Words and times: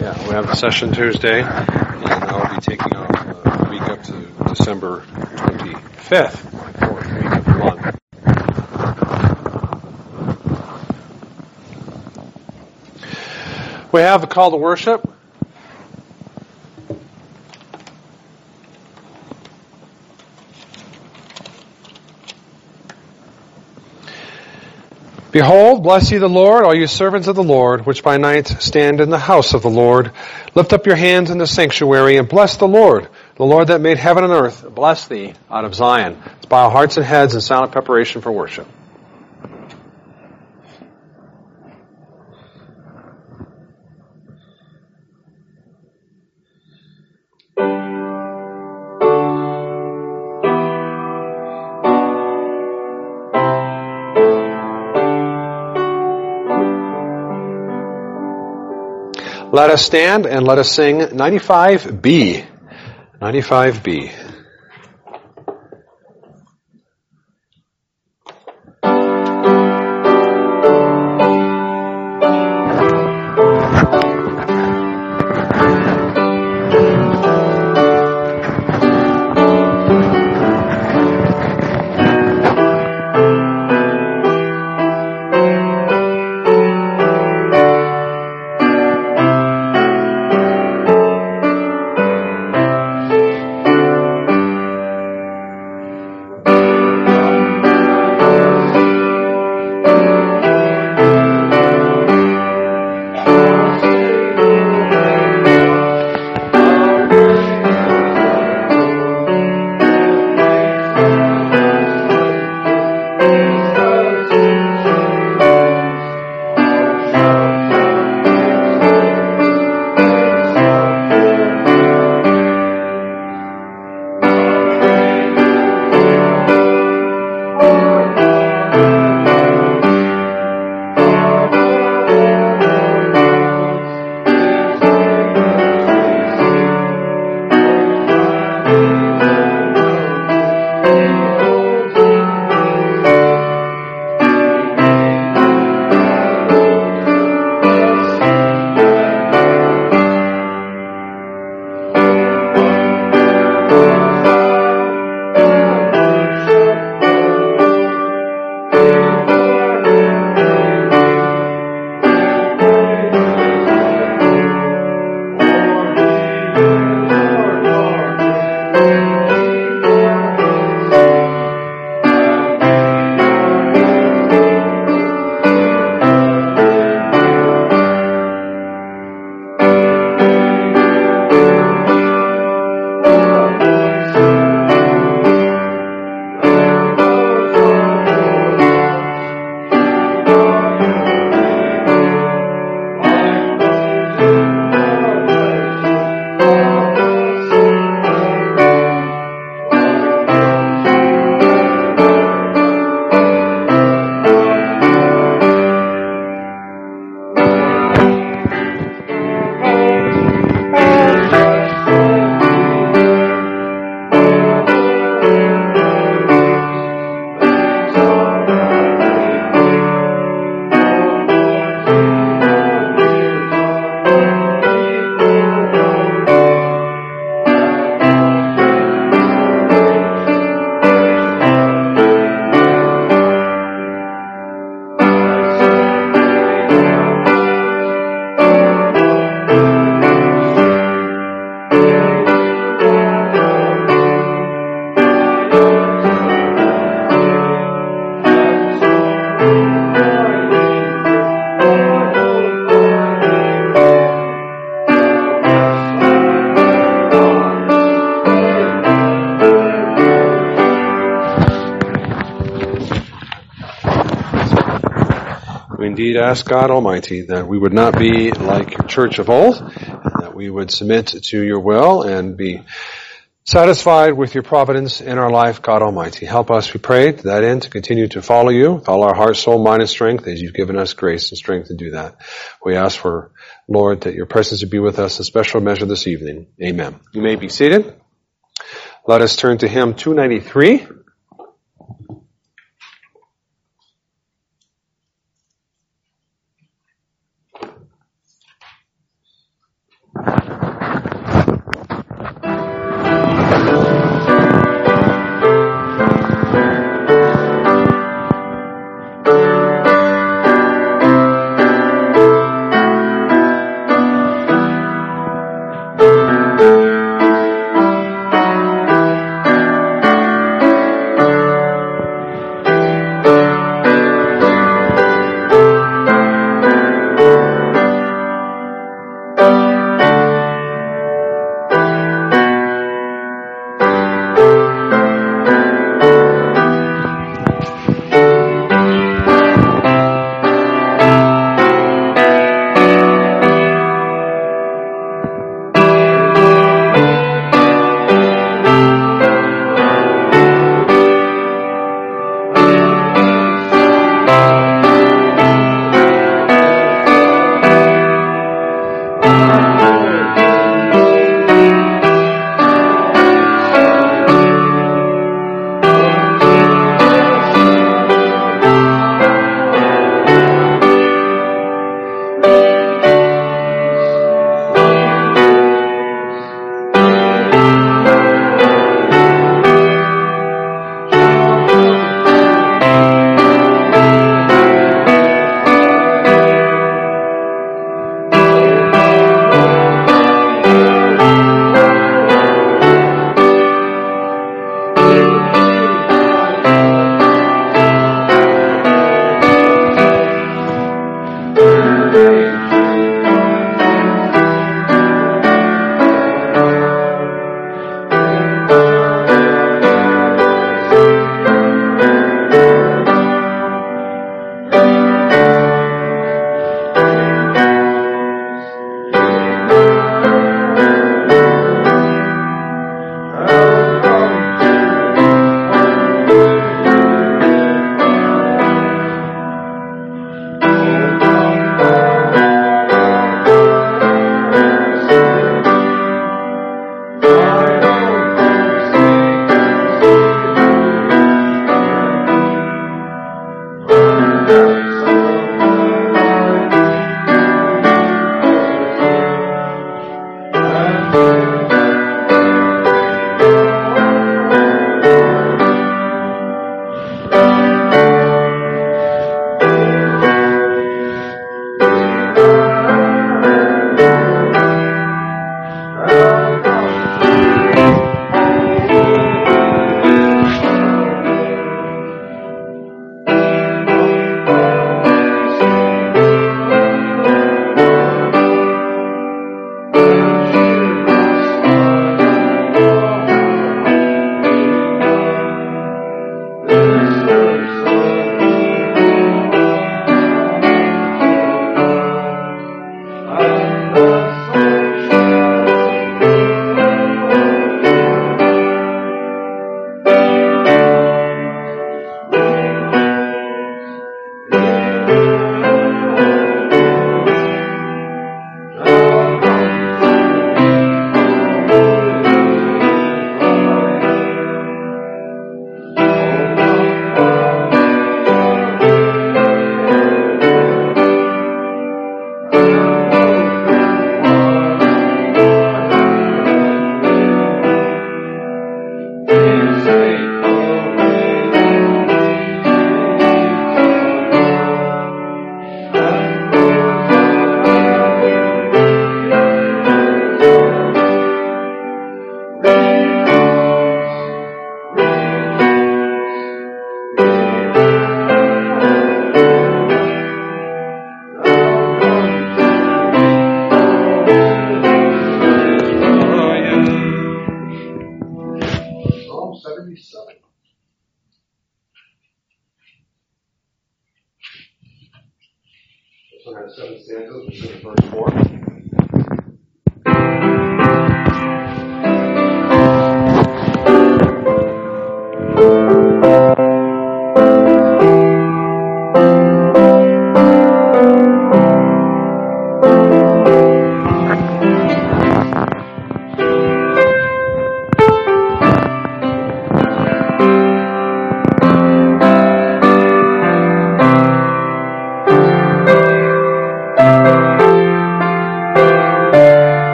Yeah, 0.00 0.16
we 0.28 0.30
have 0.30 0.48
a 0.48 0.54
session 0.54 0.92
Tuesday, 0.92 1.40
and 1.42 1.48
I'll 1.48 2.54
be 2.54 2.60
taking 2.60 2.94
off 2.94 3.10
uh, 3.10 3.66
a 3.66 3.68
week 3.68 3.82
up 3.82 4.00
to 4.04 4.12
December 4.46 5.00
25th, 5.00 6.52
my 6.52 6.72
fourth 6.86 7.12
week 7.12 7.32
of 7.32 7.44
the 7.44 7.54
month. 7.58 7.98
We 13.90 14.00
have 14.02 14.20
the 14.20 14.28
call 14.28 14.52
to 14.52 14.56
worship. 14.56 15.17
Behold, 25.38 25.84
bless 25.84 26.10
ye 26.10 26.18
the 26.18 26.28
Lord, 26.28 26.64
all 26.64 26.74
you 26.74 26.88
servants 26.88 27.28
of 27.28 27.36
the 27.36 27.44
Lord, 27.44 27.86
which 27.86 28.02
by 28.02 28.16
night 28.16 28.48
stand 28.48 29.00
in 29.00 29.08
the 29.08 29.20
house 29.20 29.54
of 29.54 29.62
the 29.62 29.70
Lord. 29.70 30.10
Lift 30.56 30.72
up 30.72 30.84
your 30.84 30.96
hands 30.96 31.30
in 31.30 31.38
the 31.38 31.46
sanctuary 31.46 32.16
and 32.16 32.28
bless 32.28 32.56
the 32.56 32.66
Lord, 32.66 33.08
the 33.36 33.44
Lord 33.44 33.68
that 33.68 33.80
made 33.80 33.98
heaven 33.98 34.24
and 34.24 34.32
earth. 34.32 34.68
Bless 34.68 35.06
thee 35.06 35.34
out 35.48 35.64
of 35.64 35.76
Zion. 35.76 36.20
Let's 36.26 36.46
bow 36.46 36.64
our 36.64 36.70
hearts 36.72 36.96
and 36.96 37.06
heads 37.06 37.36
in 37.36 37.40
silent 37.40 37.70
preparation 37.70 38.20
for 38.20 38.32
worship. 38.32 38.66
Let 59.58 59.70
us 59.70 59.84
stand 59.84 60.24
and 60.24 60.46
let 60.46 60.58
us 60.58 60.70
sing 60.70 61.00
95B. 61.00 62.46
95B. 63.20 64.27
Indeed 266.18 266.30
ask 266.30 266.46
God 266.46 266.70
Almighty 266.70 267.22
that 267.22 267.46
we 267.46 267.58
would 267.58 267.72
not 267.72 267.98
be 267.98 268.32
like 268.32 268.72
your 268.72 268.86
church 268.88 269.18
of 269.18 269.30
old, 269.30 269.56
and 269.56 270.12
that 270.20 270.34
we 270.34 270.50
would 270.50 270.70
submit 270.70 271.06
to 271.06 271.42
your 271.42 271.60
will 271.60 272.02
and 272.02 272.36
be 272.36 272.62
satisfied 273.44 274.12
with 274.12 274.34
your 274.34 274.42
providence 274.42 275.00
in 275.00 275.16
our 275.16 275.30
life, 275.30 275.62
God 275.62 275.80
Almighty. 275.80 276.26
Help 276.26 276.50
us, 276.50 276.74
we 276.74 276.80
pray, 276.80 277.12
to 277.12 277.22
that 277.24 277.44
end, 277.44 277.62
to 277.62 277.70
continue 277.70 278.08
to 278.08 278.20
follow 278.20 278.50
you 278.50 278.74
with 278.74 278.88
all 278.88 279.04
our 279.04 279.14
heart, 279.14 279.36
soul, 279.36 279.62
mind, 279.62 279.80
and 279.80 279.88
strength 279.88 280.26
as 280.26 280.42
you've 280.42 280.54
given 280.54 280.76
us 280.76 280.92
grace 280.92 281.30
and 281.30 281.38
strength 281.38 281.68
to 281.68 281.76
do 281.76 281.92
that. 281.92 282.16
We 282.64 282.76
ask 282.76 282.98
for, 282.98 283.30
Lord, 283.68 284.02
that 284.02 284.14
your 284.14 284.26
presence 284.26 284.62
would 284.62 284.70
be 284.70 284.80
with 284.80 284.98
us 284.98 285.18
in 285.18 285.24
special 285.24 285.60
measure 285.60 285.86
this 285.86 286.06
evening. 286.06 286.48
Amen. 286.62 286.98
You 287.12 287.22
may 287.22 287.36
be 287.36 287.48
seated. 287.48 287.94
Let 289.06 289.22
us 289.22 289.36
turn 289.36 289.58
to 289.58 289.68
hymn 289.68 289.94
293. 289.94 290.97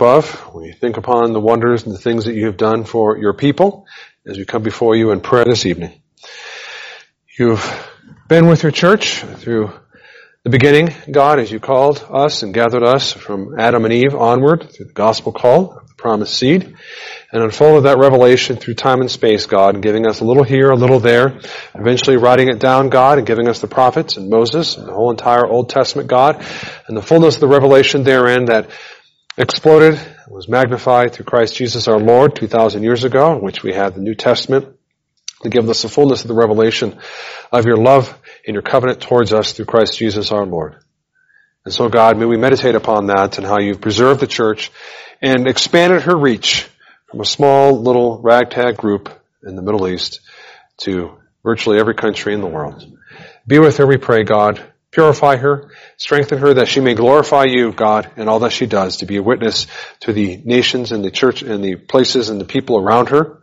Above, 0.00 0.54
we 0.54 0.72
think 0.72 0.96
upon 0.96 1.34
the 1.34 1.40
wonders 1.40 1.84
and 1.84 1.94
the 1.94 1.98
things 1.98 2.24
that 2.24 2.32
you 2.32 2.46
have 2.46 2.56
done 2.56 2.84
for 2.84 3.18
your 3.18 3.34
people 3.34 3.84
as 4.26 4.38
we 4.38 4.46
come 4.46 4.62
before 4.62 4.96
you 4.96 5.10
in 5.10 5.20
prayer 5.20 5.44
this 5.44 5.66
evening. 5.66 5.92
You've 7.38 7.62
been 8.26 8.46
with 8.46 8.62
your 8.62 8.72
church 8.72 9.18
through 9.18 9.70
the 10.42 10.48
beginning, 10.48 10.94
God, 11.10 11.38
as 11.38 11.52
you 11.52 11.60
called 11.60 12.02
us 12.08 12.42
and 12.42 12.54
gathered 12.54 12.82
us 12.82 13.12
from 13.12 13.60
Adam 13.60 13.84
and 13.84 13.92
Eve 13.92 14.14
onward 14.14 14.70
through 14.70 14.86
the 14.86 14.94
gospel 14.94 15.32
call 15.32 15.76
of 15.76 15.88
the 15.88 15.94
promised 15.96 16.34
seed 16.34 16.74
and 17.30 17.42
unfolded 17.42 17.84
that 17.84 17.98
revelation 17.98 18.56
through 18.56 18.74
time 18.74 19.02
and 19.02 19.10
space, 19.10 19.44
God, 19.44 19.74
and 19.74 19.82
giving 19.82 20.06
us 20.06 20.20
a 20.20 20.24
little 20.24 20.44
here, 20.44 20.70
a 20.70 20.76
little 20.76 21.00
there, 21.00 21.38
eventually 21.74 22.16
writing 22.16 22.48
it 22.48 22.58
down, 22.58 22.88
God, 22.88 23.18
and 23.18 23.26
giving 23.26 23.48
us 23.48 23.60
the 23.60 23.68
prophets 23.68 24.16
and 24.16 24.30
Moses 24.30 24.78
and 24.78 24.88
the 24.88 24.94
whole 24.94 25.10
entire 25.10 25.46
Old 25.46 25.68
Testament, 25.68 26.08
God, 26.08 26.42
and 26.88 26.96
the 26.96 27.02
fullness 27.02 27.34
of 27.34 27.42
the 27.42 27.48
revelation 27.48 28.02
therein 28.02 28.46
that 28.46 28.70
exploded, 29.40 29.98
was 30.28 30.48
magnified 30.48 31.12
through 31.12 31.24
Christ 31.24 31.56
Jesus 31.56 31.88
our 31.88 31.98
Lord 31.98 32.36
2,000 32.36 32.82
years 32.82 33.04
ago, 33.04 33.36
in 33.36 33.40
which 33.40 33.62
we 33.62 33.72
had 33.72 33.94
the 33.94 34.00
New 34.02 34.14
Testament 34.14 34.76
to 35.42 35.48
give 35.48 35.68
us 35.70 35.80
the 35.80 35.88
fullness 35.88 36.22
of 36.22 36.28
the 36.28 36.34
revelation 36.34 36.98
of 37.50 37.64
your 37.64 37.78
love 37.78 38.14
and 38.46 38.54
your 38.54 38.62
covenant 38.62 39.00
towards 39.00 39.32
us 39.32 39.52
through 39.52 39.64
Christ 39.64 39.98
Jesus 39.98 40.30
our 40.30 40.44
Lord. 40.44 40.76
And 41.64 41.72
so 41.72 41.88
God, 41.88 42.18
may 42.18 42.26
we 42.26 42.36
meditate 42.36 42.74
upon 42.74 43.06
that 43.06 43.38
and 43.38 43.46
how 43.46 43.58
you've 43.58 43.80
preserved 43.80 44.20
the 44.20 44.26
church 44.26 44.70
and 45.22 45.48
expanded 45.48 46.02
her 46.02 46.16
reach 46.16 46.68
from 47.10 47.20
a 47.20 47.24
small 47.24 47.80
little 47.80 48.20
ragtag 48.20 48.76
group 48.76 49.08
in 49.42 49.56
the 49.56 49.62
Middle 49.62 49.88
East 49.88 50.20
to 50.82 51.18
virtually 51.42 51.78
every 51.78 51.94
country 51.94 52.34
in 52.34 52.42
the 52.42 52.46
world. 52.46 52.84
Be 53.46 53.58
with 53.58 53.78
her, 53.78 53.86
we 53.86 53.96
pray, 53.96 54.22
God. 54.22 54.62
Purify 54.92 55.36
her, 55.36 55.70
strengthen 55.96 56.38
her 56.38 56.54
that 56.54 56.68
she 56.68 56.80
may 56.80 56.94
glorify 56.94 57.44
you, 57.44 57.72
God, 57.72 58.10
in 58.16 58.28
all 58.28 58.40
that 58.40 58.52
she 58.52 58.66
does 58.66 58.98
to 58.98 59.06
be 59.06 59.18
a 59.18 59.22
witness 59.22 59.68
to 60.00 60.12
the 60.12 60.40
nations 60.44 60.90
and 60.90 61.04
the 61.04 61.12
church 61.12 61.42
and 61.42 61.62
the 61.64 61.76
places 61.76 62.28
and 62.28 62.40
the 62.40 62.44
people 62.44 62.76
around 62.76 63.10
her. 63.10 63.40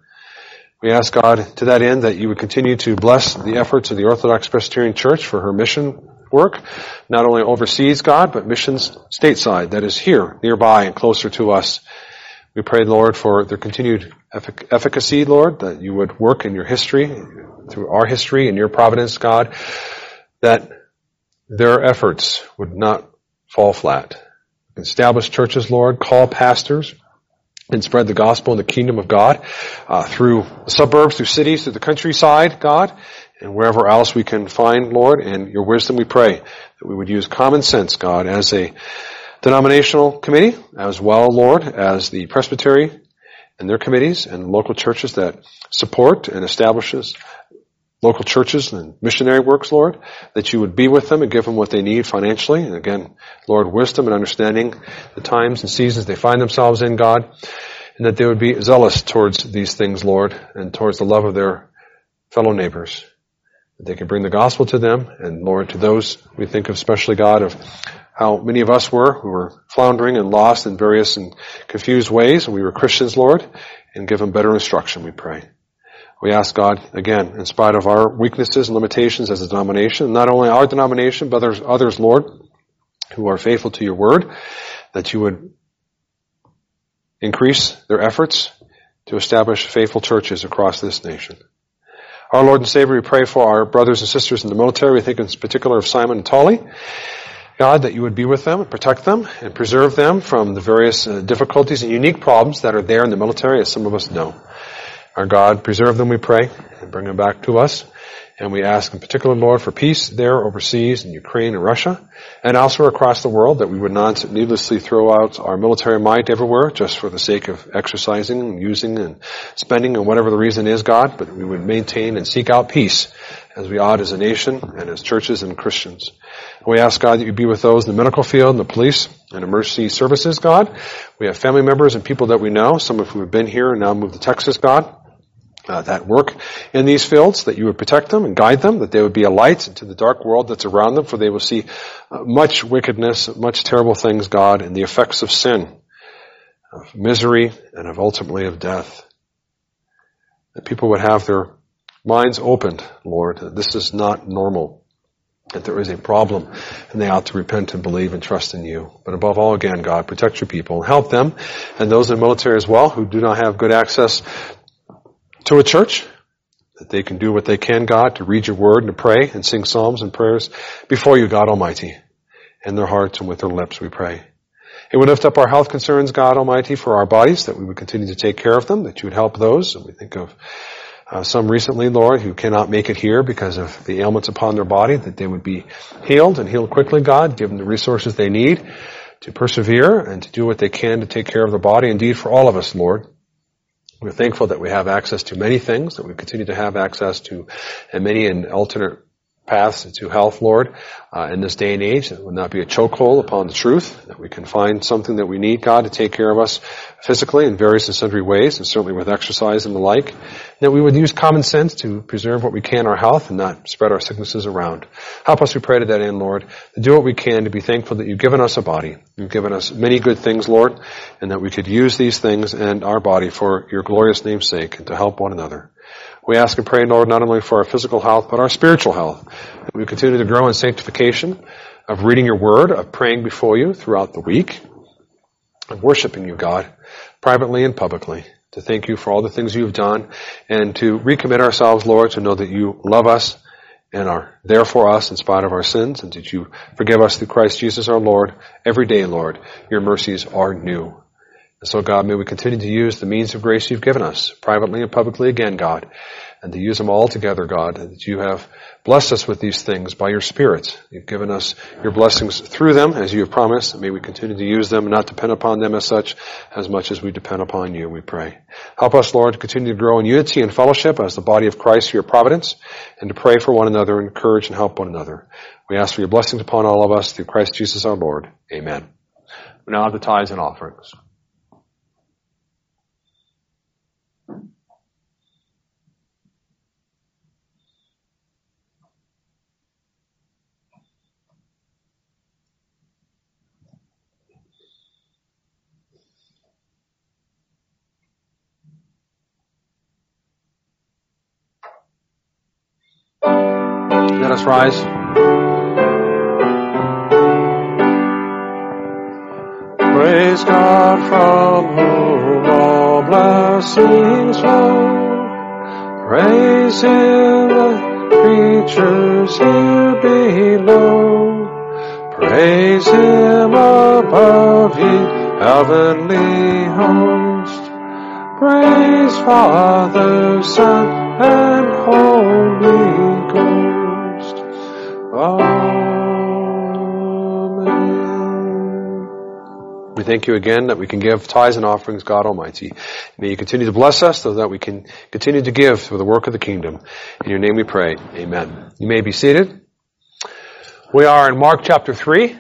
We 0.82 0.92
ask 0.92 1.14
God 1.14 1.38
to 1.58 1.66
that 1.66 1.82
end 1.82 2.04
that 2.04 2.18
you 2.18 2.28
would 2.28 2.38
continue 2.38 2.76
to 2.78 2.96
bless 2.96 3.34
the 3.34 3.58
efforts 3.58 3.92
of 3.92 3.98
the 3.98 4.06
Orthodox 4.06 4.48
Presbyterian 4.48 4.94
Church 4.94 5.26
for 5.26 5.42
her 5.42 5.54
mission 5.54 6.08
work, 6.32 6.62
not 7.10 7.26
only 7.26 7.42
overseas, 7.42 8.02
God, 8.02 8.32
but 8.32 8.46
missions 8.46 8.96
stateside, 9.12 9.72
that 9.72 9.84
is 9.84 9.98
here, 9.98 10.38
nearby 10.44 10.84
and 10.84 10.96
closer 10.96 11.30
to 11.32 11.52
us. 11.52 11.80
We 12.54 12.62
pray, 12.62 12.86
Lord, 12.86 13.16
for 13.16 13.46
their 13.46 13.58
continued 13.58 14.14
effic- 14.34 14.68
efficacy, 14.72 15.26
Lord, 15.26 15.60
that 15.60 15.82
you 15.82 15.94
would 15.94 16.20
work 16.20 16.46
in 16.46 16.54
your 16.54 16.66
history, 16.66 17.08
through 17.70 17.90
our 17.90 18.06
history 18.06 18.48
and 18.48 18.58
your 18.58 18.70
providence, 18.70 19.18
God, 19.18 19.56
that 20.42 20.72
their 21.50 21.84
efforts 21.84 22.44
would 22.58 22.76
not 22.76 23.10
fall 23.48 23.74
flat. 23.74 24.22
Establish 24.76 25.30
churches, 25.30 25.72
Lord, 25.72 26.00
call 26.00 26.28
pastors, 26.28 26.94
and 27.70 27.84
spread 27.84 28.08
the 28.08 28.14
gospel 28.14 28.54
and 28.54 28.60
the 28.60 28.72
kingdom 28.72 28.98
of 29.00 29.08
God 29.08 29.44
uh, 29.88 30.04
through 30.04 30.46
suburbs, 30.68 31.18
through 31.18 31.26
cities, 31.26 31.64
through 31.64 31.74
the 31.74 31.80
countryside, 31.80 32.60
God, 32.60 32.94
and 33.42 33.54
wherever 33.54 33.88
else 33.88 34.16
we 34.16 34.24
can 34.24 34.48
find, 34.48 34.94
Lord, 34.94 35.20
and 35.22 35.52
your 35.52 35.64
wisdom 35.64 35.96
we 35.96 36.06
pray 36.06 36.40
that 36.40 36.88
we 36.88 36.96
would 36.96 37.10
use 37.10 37.28
common 37.28 37.62
sense, 37.62 37.98
God, 37.98 38.26
as 38.26 38.54
a 38.54 38.74
denominational 39.42 40.20
committee, 40.20 40.58
as 40.78 41.02
well, 41.02 41.28
Lord, 41.30 41.64
as 41.64 42.10
the 42.10 42.28
presbytery 42.28 43.02
and 43.60 43.70
their 43.70 43.78
committees 43.78 44.26
and 44.26 44.48
local 44.48 44.76
churches 44.76 45.14
that 45.14 45.40
support 45.70 46.28
and 46.28 46.46
establishes 46.46 47.16
local 48.02 48.24
churches 48.24 48.74
and 48.74 48.96
missionary 49.02 49.40
works, 49.40 49.72
Lord, 49.72 50.00
that 50.34 50.54
you 50.54 50.60
would 50.60 50.76
be 50.76 50.88
with 50.88 51.10
them 51.10 51.22
and 51.22 51.32
give 51.32 51.46
them 51.46 51.56
what 51.56 51.70
they 51.70 51.82
need 51.82 52.06
financially. 52.06 52.64
And 52.64 52.76
again, 52.76 53.16
Lord, 53.48 53.72
wisdom 53.72 54.06
and 54.06 54.14
understanding 54.14 54.74
the 55.16 55.22
times 55.22 55.62
and 55.62 55.70
seasons 55.70 56.06
they 56.06 56.16
find 56.16 56.40
themselves 56.40 56.82
in, 56.82 56.96
God, 56.96 57.32
and 57.98 58.06
that 58.06 58.16
they 58.16 58.26
would 58.26 58.40
be 58.40 58.62
zealous 58.62 59.02
towards 59.02 59.44
these 59.44 59.74
things, 59.74 60.04
Lord, 60.04 60.40
and 60.54 60.74
towards 60.74 61.00
the 61.00 61.06
love 61.06 61.26
of 61.26 61.34
their 61.34 61.70
fellow 62.30 62.52
neighbors. 62.52 63.04
That 63.78 63.88
they 63.88 63.96
could 63.96 64.08
bring 64.08 64.24
the 64.24 64.30
gospel 64.30 64.66
to 64.68 64.80
them, 64.80 65.08
and 65.20 65.44
Lord, 65.44 65.70
to 65.70 65.78
those 65.78 66.18
we 66.36 66.46
think 66.46 66.70
of 66.70 66.76
especially, 66.76 67.16
God, 67.16 67.42
of 67.42 67.56
how 68.14 68.38
many 68.38 68.62
of 68.62 68.70
us 68.70 68.92
were 68.92 69.14
who 69.14 69.30
were 69.30 69.64
floundering 69.70 70.18
and 70.18 70.32
lost 70.32 70.66
in 70.66 70.78
various 70.78 71.18
and 71.18 71.36
confused 71.68 72.10
ways, 72.10 72.46
and 72.46 72.56
we 72.56 72.62
were 72.62 72.72
Christians, 72.72 73.16
Lord, 73.16 73.48
and 73.94 74.08
give 74.08 74.20
them 74.20 74.32
better 74.32 74.54
instruction, 74.54 75.04
we 75.04 75.12
pray. 75.12 75.44
We 76.22 76.32
ask 76.32 76.56
God, 76.56 76.82
again, 76.94 77.36
in 77.38 77.46
spite 77.46 77.76
of 77.76 77.86
our 77.86 78.10
weaknesses 78.10 78.70
and 78.70 78.76
limitations 78.76 79.30
as 79.30 79.42
a 79.42 79.48
denomination, 79.48 80.14
not 80.14 80.30
only 80.30 80.50
our 80.50 80.66
denomination, 80.66 81.30
but 81.30 81.38
others, 81.38 81.62
others, 81.64 82.00
Lord, 82.00 82.26
who 83.14 83.28
are 83.28 83.38
faithful 83.38 83.72
to 83.72 83.84
your 83.84 83.94
word, 83.94 84.32
that 84.94 85.14
you 85.14 85.20
would 85.20 85.54
increase 87.22 87.72
their 87.88 88.02
efforts 88.02 88.52
to 89.08 89.16
establish 89.16 89.68
faithful 89.68 90.02
churches 90.02 90.44
across 90.44 90.82
this 90.82 91.04
nation. 91.04 91.38
Our 92.32 92.44
Lord 92.44 92.62
and 92.62 92.68
Savior, 92.68 92.96
we 92.96 93.02
pray 93.02 93.26
for 93.26 93.48
our 93.48 93.66
brothers 93.66 94.02
and 94.02 94.10
sisters 94.10 94.44
in 94.44 94.50
the 94.50 94.56
military. 94.56 94.94
We 94.94 95.02
think 95.02 95.20
in 95.20 95.28
particular 95.28 95.78
of 95.78 95.88
Simon 95.88 96.18
and 96.18 96.26
Tolly. 96.26 96.60
God, 97.58 97.84
that 97.84 97.94
you 97.94 98.04
would 98.04 98.16
be 98.16 98.26
with 98.26 98.44
them 98.44 98.60
and 98.62 98.70
protect 98.70 99.06
them 99.06 99.28
and 99.42 99.56
preserve 99.56 99.96
them 99.96 100.22
from 100.22 100.54
the 100.54 100.62
various 100.62 101.08
uh, 101.08 101.22
difficulties 101.22 101.82
and 101.82 101.92
unique 101.92 102.22
problems 102.22 102.62
that 102.62 102.76
are 102.76 102.84
there 102.84 103.04
in 103.04 103.10
the 103.10 103.18
military, 103.18 103.62
as 103.62 103.72
some 103.72 103.86
of 103.86 103.96
us 103.96 104.12
know. 104.12 104.36
Our 105.18 105.26
God, 105.26 105.64
preserve 105.64 105.98
them, 105.98 106.10
we 106.10 106.18
pray, 106.18 106.52
and 106.80 106.92
bring 106.92 107.06
them 107.06 107.18
back 107.18 107.42
to 107.42 107.58
us. 107.58 107.84
And 108.38 108.52
we 108.52 108.62
ask 108.62 108.94
in 108.94 109.00
particular, 109.00 109.36
Lord, 109.36 109.64
for 109.64 109.72
peace 109.72 110.10
there 110.10 110.46
overseas 110.46 111.06
in 111.06 111.12
Ukraine 111.12 111.56
and 111.56 111.64
Russia 111.64 112.08
and 112.44 112.56
elsewhere 112.56 112.90
across 112.90 113.24
the 113.24 113.30
world 113.30 113.58
that 113.58 113.68
we 113.68 113.80
would 113.80 113.92
not 113.92 114.30
needlessly 114.30 114.80
throw 114.80 115.12
out 115.12 115.40
our 115.40 115.58
military 115.58 116.00
might 116.00 116.30
everywhere 116.30 116.70
just 116.70 117.00
for 117.00 117.10
the 117.10 117.18
sake 117.18 117.48
of 117.48 117.68
exercising 117.74 118.42
and 118.42 118.62
using 118.62 119.00
and 119.00 119.20
spending 119.56 119.98
and 119.98 120.06
whatever 120.06 120.30
the 120.30 120.38
reason 120.38 120.68
is, 120.68 120.84
God, 120.84 121.18
but 121.18 121.34
we 121.34 121.44
would 121.44 121.66
maintain 121.66 122.16
and 122.16 122.28
seek 122.28 122.52
out 122.52 122.70
peace 122.70 123.12
as 123.56 123.68
we 123.68 123.80
ought 123.80 124.02
as 124.02 124.12
a 124.12 124.20
nation 124.20 124.62
and 124.78 124.88
as 124.88 125.02
churches 125.02 125.42
and 125.42 125.58
Christians. 125.58 126.12
And 126.60 126.68
we 126.68 126.78
ask 126.78 127.02
God 127.02 127.20
that 127.20 127.26
you 127.26 127.34
be 127.34 127.48
with 127.48 127.64
those 127.64 127.88
in 127.88 127.96
the 127.96 127.98
medical 127.98 128.22
field 128.22 128.52
and 128.52 128.60
the 128.60 128.72
police 128.72 129.10
and 129.32 129.44
emergency 129.44 129.90
services, 129.90 130.38
God. 130.38 130.80
We 131.18 131.26
have 131.26 131.38
family 131.38 131.64
members 131.64 131.96
and 131.96 132.06
people 132.06 132.28
that 132.28 132.40
we 132.40 132.52
know, 132.52 132.78
some 132.78 133.00
of 133.00 133.08
who 133.08 133.22
have 133.22 133.32
been 133.32 133.48
here 133.48 133.72
and 133.72 133.80
now 133.80 133.96
moved 133.96 134.14
to 134.14 134.20
Texas, 134.20 134.58
God 134.58 134.94
uh, 135.68 135.82
that 135.84 136.08
work 136.08 136.36
in 136.74 136.86
these 136.86 137.04
fields, 137.04 137.46
that 137.46 137.58
you 137.58 137.66
would 137.66 137.78
protect 137.78 138.10
them 138.10 138.26
and 138.26 138.36
guide 138.36 138.62
them, 138.62 138.80
that 138.80 138.92
they 138.92 139.02
would 139.02 139.14
be 139.14 139.24
a 139.24 139.30
light 139.30 139.68
into 139.68 139.86
the 139.86 139.96
dark 139.96 140.24
world 140.26 140.48
that's 140.48 140.66
around 140.66 140.96
them, 140.96 141.06
for 141.06 141.18
they 141.18 141.30
will 141.30 141.40
see 141.40 141.66
uh, 142.12 142.24
much 142.24 142.64
wickedness, 142.64 143.36
much 143.36 143.64
terrible 143.64 143.96
things, 143.96 144.28
God, 144.28 144.62
and 144.62 144.76
the 144.76 144.84
effects 144.84 145.24
of 145.24 145.32
sin, 145.32 145.78
of 146.72 146.96
misery, 146.96 147.52
and 147.74 147.88
of 147.88 148.00
ultimately 148.00 148.46
of 148.46 148.60
death. 148.60 149.06
That 150.56 150.66
people 150.66 150.90
would 150.90 151.02
have 151.02 151.26
their 151.26 151.50
minds 152.04 152.40
opened, 152.40 152.84
Lord, 153.04 153.40
that 153.40 153.56
this 153.56 153.76
is 153.76 153.94
not 153.94 154.28
normal, 154.28 154.84
that 155.54 155.66
there 155.66 155.80
is 155.80 155.90
a 155.90 155.98
problem, 155.98 156.52
and 156.92 157.02
they 157.02 157.10
ought 157.10 157.28
to 157.28 157.38
repent 157.38 157.74
and 157.74 157.84
believe 157.84 158.14
and 158.14 158.24
trust 158.24 158.54
in 158.54 158.66
you. 158.66 158.92
But 159.06 159.14
above 159.14 159.38
all, 159.38 159.54
again, 159.54 159.82
God, 159.82 160.08
protect 160.08 160.42
your 160.42 160.48
people 160.48 160.78
and 160.78 160.86
help 160.86 161.12
them, 161.12 161.36
and 161.78 161.92
those 161.92 162.10
in 162.10 162.16
the 162.16 162.22
military 162.22 162.56
as 162.56 162.68
well 162.68 162.90
who 162.90 163.06
do 163.06 163.20
not 163.20 163.38
have 163.38 163.58
good 163.58 163.72
access 163.72 164.24
to 165.48 165.58
a 165.60 165.64
church, 165.64 166.06
that 166.80 166.90
they 166.90 167.04
can 167.04 167.18
do 167.18 167.32
what 167.32 167.46
they 167.46 167.58
can, 167.58 167.86
God, 167.86 168.18
to 168.18 168.24
read 168.24 168.48
your 168.48 168.56
word 168.56 168.84
and 168.84 168.88
to 168.88 168.94
pray 168.94 169.32
and 169.34 169.46
sing 169.46 169.64
psalms 169.64 170.02
and 170.02 170.14
prayers 170.14 170.50
before 170.88 171.18
you, 171.18 171.28
God 171.28 171.50
Almighty, 171.50 171.96
in 172.66 172.76
their 172.76 172.86
hearts 172.86 173.20
and 173.20 173.28
with 173.28 173.40
their 173.40 173.50
lips, 173.50 173.80
we 173.80 173.90
pray. 173.90 174.22
And 174.92 175.02
we 175.02 175.08
lift 175.08 175.26
up 175.26 175.38
our 175.38 175.48
health 175.48 175.70
concerns, 175.70 176.12
God 176.12 176.38
Almighty, 176.38 176.76
for 176.76 176.98
our 176.98 177.06
bodies, 177.06 177.46
that 177.46 177.58
we 177.58 177.66
would 177.66 177.78
continue 177.78 178.08
to 178.08 178.16
take 178.16 178.38
care 178.38 178.58
of 178.58 178.68
them, 178.68 178.84
that 178.84 179.02
you 179.02 179.08
would 179.08 179.14
help 179.14 179.38
those. 179.38 179.76
And 179.76 179.86
we 179.86 179.92
think 179.92 180.16
of 180.16 180.34
uh, 181.10 181.24
some 181.24 181.50
recently, 181.50 181.90
Lord, 181.90 182.22
who 182.22 182.34
cannot 182.34 182.70
make 182.70 182.90
it 182.90 182.98
here 182.98 183.24
because 183.24 183.58
of 183.58 183.86
the 183.86 184.02
ailments 184.02 184.28
upon 184.28 184.56
their 184.56 184.66
body, 184.66 184.98
that 184.98 185.18
they 185.18 185.28
would 185.28 185.44
be 185.44 185.66
healed 186.04 186.40
and 186.40 186.48
healed 186.48 186.70
quickly, 186.70 187.02
God, 187.02 187.38
give 187.38 187.50
them 187.50 187.58
the 187.58 187.64
resources 187.64 188.16
they 188.16 188.30
need 188.30 188.66
to 189.22 189.32
persevere 189.32 190.00
and 190.00 190.24
to 190.24 190.32
do 190.32 190.46
what 190.46 190.58
they 190.58 190.70
can 190.70 191.00
to 191.00 191.06
take 191.06 191.28
care 191.28 191.44
of 191.44 191.52
their 191.52 191.60
body. 191.60 191.90
Indeed, 191.90 192.18
for 192.18 192.32
all 192.32 192.48
of 192.50 192.58
us, 192.58 192.76
Lord. 192.76 193.08
We're 194.00 194.12
thankful 194.12 194.48
that 194.48 194.60
we 194.60 194.70
have 194.70 194.88
access 194.88 195.24
to 195.24 195.36
many 195.36 195.58
things, 195.58 195.96
that 195.96 196.06
we 196.06 196.14
continue 196.14 196.46
to 196.46 196.56
have 196.56 196.76
access 196.76 197.20
to 197.22 197.48
and 197.92 198.04
many 198.04 198.28
and 198.28 198.46
alternate 198.46 199.00
paths 199.48 199.92
to 199.92 200.10
health, 200.10 200.42
Lord, 200.42 200.76
uh, 201.12 201.30
in 201.34 201.42
this 201.42 201.56
day 201.56 201.74
and 201.74 201.82
age. 201.82 202.10
That 202.10 202.24
would 202.24 202.36
not 202.36 202.52
be 202.52 202.62
a 202.62 202.66
chokehold 202.66 203.22
upon 203.22 203.48
the 203.48 203.54
truth, 203.54 204.06
that 204.06 204.20
we 204.20 204.30
can 204.30 204.46
find 204.46 204.84
something 204.84 205.16
that 205.16 205.26
we 205.26 205.40
need, 205.40 205.64
God, 205.64 205.86
to 205.86 205.90
take 205.90 206.12
care 206.12 206.30
of 206.30 206.38
us 206.38 206.60
physically 207.02 207.46
in 207.46 207.58
various 207.58 207.88
and 207.88 207.96
sundry 207.96 208.22
ways, 208.22 208.58
and 208.58 208.68
certainly 208.68 208.94
with 208.94 209.10
exercise 209.10 209.66
and 209.66 209.74
the 209.74 209.80
like. 209.80 210.14
That 210.60 210.72
we 210.72 210.82
would 210.82 210.96
use 210.96 211.12
common 211.12 211.44
sense 211.44 211.76
to 211.76 212.02
preserve 212.02 212.44
what 212.44 212.52
we 212.52 212.62
can, 212.62 212.88
our 212.88 212.96
health, 212.96 213.30
and 213.30 213.38
not 213.38 213.70
spread 213.70 213.92
our 213.92 214.00
sicknesses 214.00 214.48
around. 214.48 214.88
Help 215.24 215.42
us, 215.42 215.54
we 215.54 215.62
pray 215.62 215.80
to 215.80 215.86
that 215.86 216.02
end, 216.02 216.18
Lord, 216.18 216.46
to 216.74 216.82
do 216.82 216.94
what 216.94 217.04
we 217.04 217.14
can 217.14 217.44
to 217.44 217.52
be 217.52 217.62
thankful 217.62 217.98
that 217.98 218.08
you've 218.08 218.18
given 218.18 218.42
us 218.42 218.58
a 218.58 218.64
body. 218.64 218.98
You've 219.16 219.30
given 219.30 219.54
us 219.54 219.72
many 219.72 220.00
good 220.00 220.18
things, 220.18 220.48
Lord, 220.50 220.80
and 221.22 221.30
that 221.32 221.42
we 221.42 221.52
could 221.52 221.68
use 221.68 221.98
these 221.98 222.18
things 222.18 222.56
and 222.56 222.84
our 222.84 223.00
body 223.00 223.30
for 223.30 223.68
your 223.72 223.84
glorious 223.84 224.26
name's 224.26 224.48
sake 224.48 224.80
and 224.80 224.88
to 224.88 224.96
help 224.96 225.20
one 225.20 225.32
another. 225.32 225.70
We 226.28 226.38
ask 226.38 226.58
and 226.58 226.66
pray, 226.66 226.86
Lord, 226.86 227.08
not 227.08 227.22
only 227.22 227.42
for 227.42 227.60
our 227.60 227.64
physical 227.64 228.00
health, 228.00 228.30
but 228.30 228.40
our 228.40 228.50
spiritual 228.50 228.94
health. 228.94 229.24
That 229.64 229.76
we 229.76 229.86
continue 229.86 230.18
to 230.18 230.26
grow 230.26 230.48
in 230.48 230.54
sanctification, 230.54 231.44
of 231.88 232.04
reading 232.04 232.26
your 232.26 232.38
word, 232.38 232.72
of 232.72 232.92
praying 232.92 233.24
before 233.24 233.58
you 233.58 233.74
throughout 233.74 234.14
the 234.14 234.20
week, 234.20 234.60
of 235.70 235.82
worshiping 235.82 236.28
you, 236.28 236.36
God, 236.36 236.68
privately 237.22 237.64
and 237.64 237.76
publicly, 237.76 238.26
to 238.58 238.62
thank 238.64 238.88
you 238.88 238.98
for 238.98 239.14
all 239.14 239.22
the 239.22 239.30
things 239.30 239.54
you 239.54 239.64
have 239.64 239.74
done, 239.74 240.10
and 240.50 240.76
to 240.78 240.98
recommit 240.98 241.40
ourselves, 241.40 241.86
Lord, 241.86 242.12
to 242.12 242.22
know 242.22 242.34
that 242.34 242.50
you 242.50 242.82
love 242.84 243.06
us 243.06 243.38
and 243.94 244.10
are 244.10 244.40
there 244.44 244.66
for 244.66 244.90
us 244.90 245.12
in 245.12 245.18
spite 245.18 245.44
of 245.44 245.52
our 245.52 245.62
sins, 245.62 246.02
and 246.02 246.12
that 246.14 246.34
you 246.34 246.48
forgive 246.76 247.00
us 247.00 247.18
through 247.18 247.28
Christ 247.28 247.60
Jesus 247.60 247.88
our 247.88 248.00
Lord 248.00 248.34
every 248.66 248.88
day, 248.88 249.06
Lord. 249.06 249.40
Your 249.70 249.82
mercies 249.82 250.26
are 250.26 250.56
new. 250.56 250.86
And 251.62 251.70
so, 251.70 251.84
God, 251.84 252.08
may 252.08 252.16
we 252.16 252.26
continue 252.26 252.60
to 252.60 252.68
use 252.68 253.00
the 253.00 253.06
means 253.06 253.36
of 253.36 253.44
grace 253.44 253.70
you've 253.70 253.82
given 253.82 254.02
us, 254.02 254.32
privately 254.32 254.82
and 254.82 254.92
publicly 254.92 255.30
again, 255.30 255.56
God, 255.56 255.88
and 256.42 256.52
to 256.52 256.60
use 256.60 256.80
them 256.80 256.90
all 256.90 257.08
together, 257.08 257.46
God, 257.46 257.76
that 257.76 258.08
you 258.08 258.20
have 258.20 258.48
blessed 258.88 259.12
us 259.12 259.28
with 259.28 259.42
these 259.42 259.64
things 259.64 259.96
by 259.96 260.08
your 260.08 260.22
Spirit. 260.22 260.82
You've 260.90 261.06
given 261.06 261.30
us 261.30 261.56
your 261.84 261.92
blessings 261.92 262.40
through 262.40 262.74
them, 262.74 262.94
as 262.94 263.14
you 263.14 263.20
have 263.20 263.30
promised. 263.30 263.78
May 263.78 263.90
we 263.90 264.00
continue 264.00 264.38
to 264.38 264.46
use 264.46 264.70
them 264.70 264.86
and 264.86 264.94
not 264.94 265.08
depend 265.08 265.34
upon 265.34 265.60
them 265.60 265.76
as 265.76 265.84
such, 265.84 266.16
as 266.56 266.70
much 266.70 266.90
as 266.90 267.02
we 267.02 267.12
depend 267.12 267.42
upon 267.42 267.76
you, 267.76 267.90
we 267.90 268.00
pray. 268.00 268.38
Help 268.80 268.96
us, 268.96 269.14
Lord, 269.14 269.34
to 269.34 269.40
continue 269.40 269.74
to 269.74 269.78
grow 269.78 270.00
in 270.00 270.06
unity 270.06 270.42
and 270.42 270.54
fellowship 270.54 271.02
as 271.02 271.16
the 271.16 271.22
body 271.22 271.48
of 271.48 271.60
Christ 271.60 271.94
your 271.94 272.02
providence, 272.02 272.56
and 273.02 273.10
to 273.10 273.14
pray 273.14 273.40
for 273.40 273.54
one 273.54 273.68
another, 273.68 274.00
encourage 274.00 274.48
and 274.48 274.56
help 274.56 274.80
one 274.80 274.88
another. 274.88 275.28
We 275.70 275.76
ask 275.76 275.94
for 275.94 276.00
your 276.00 276.08
blessings 276.08 276.42
upon 276.42 276.66
all 276.66 276.86
of 276.86 276.98
us 276.98 277.12
through 277.12 277.26
Christ 277.26 277.56
Jesus 277.56 277.84
our 277.84 277.98
Lord. 277.98 278.30
Amen. 278.54 278.88
We 279.66 279.74
now 279.74 279.84
have 279.84 279.92
the 279.92 280.00
tithes 280.00 280.32
and 280.32 280.40
offerings. 280.40 280.94
Let 304.28 304.40
us 304.40 304.46
rise. 304.46 304.78
Praise 309.96 310.44
God 310.44 310.98
from 311.08 311.68
whom 311.78 312.46
all 312.50 313.04
blessings 313.04 314.38
flow. 314.38 316.10
Praise 316.10 316.82
Him, 316.82 317.48
the 317.56 317.72
creatures 318.20 319.38
here 319.38 319.96
below. 320.02 321.48
Praise 322.18 322.86
Him 322.86 323.54
above 323.54 324.78
ye 324.78 324.98
heavenly 325.40 326.66
host. 326.76 327.64
Praise 328.40 329.18
Father, 329.20 330.44
Son, 330.44 330.88
and 331.22 331.68
Holy 331.86 332.87
thank 340.08 340.26
you 340.26 340.36
again 340.36 340.68
that 340.68 340.78
we 340.78 340.88
can 340.88 341.00
give 341.00 341.28
tithes 341.28 341.58
and 341.58 341.66
offerings, 341.66 342.04
God 342.04 342.26
Almighty. 342.26 342.72
May 343.18 343.30
you 343.30 343.36
continue 343.36 343.66
to 343.66 343.74
bless 343.74 344.02
us 344.02 344.22
so 344.22 344.36
that 344.36 344.50
we 344.50 344.58
can 344.58 344.86
continue 345.12 345.42
to 345.42 345.52
give 345.52 345.82
for 345.82 345.98
the 345.98 346.06
work 346.06 346.28
of 346.28 346.34
the 346.34 346.40
kingdom. 346.40 346.80
In 347.26 347.30
your 347.30 347.40
name 347.40 347.56
we 347.56 347.66
pray. 347.66 347.98
Amen. 348.14 348.72
You 348.80 348.88
may 348.88 349.02
be 349.02 349.12
seated. 349.12 349.66
We 350.94 351.04
are 351.04 351.30
in 351.30 351.38
Mark 351.38 351.60
chapter 351.64 351.94
3. 351.94 352.38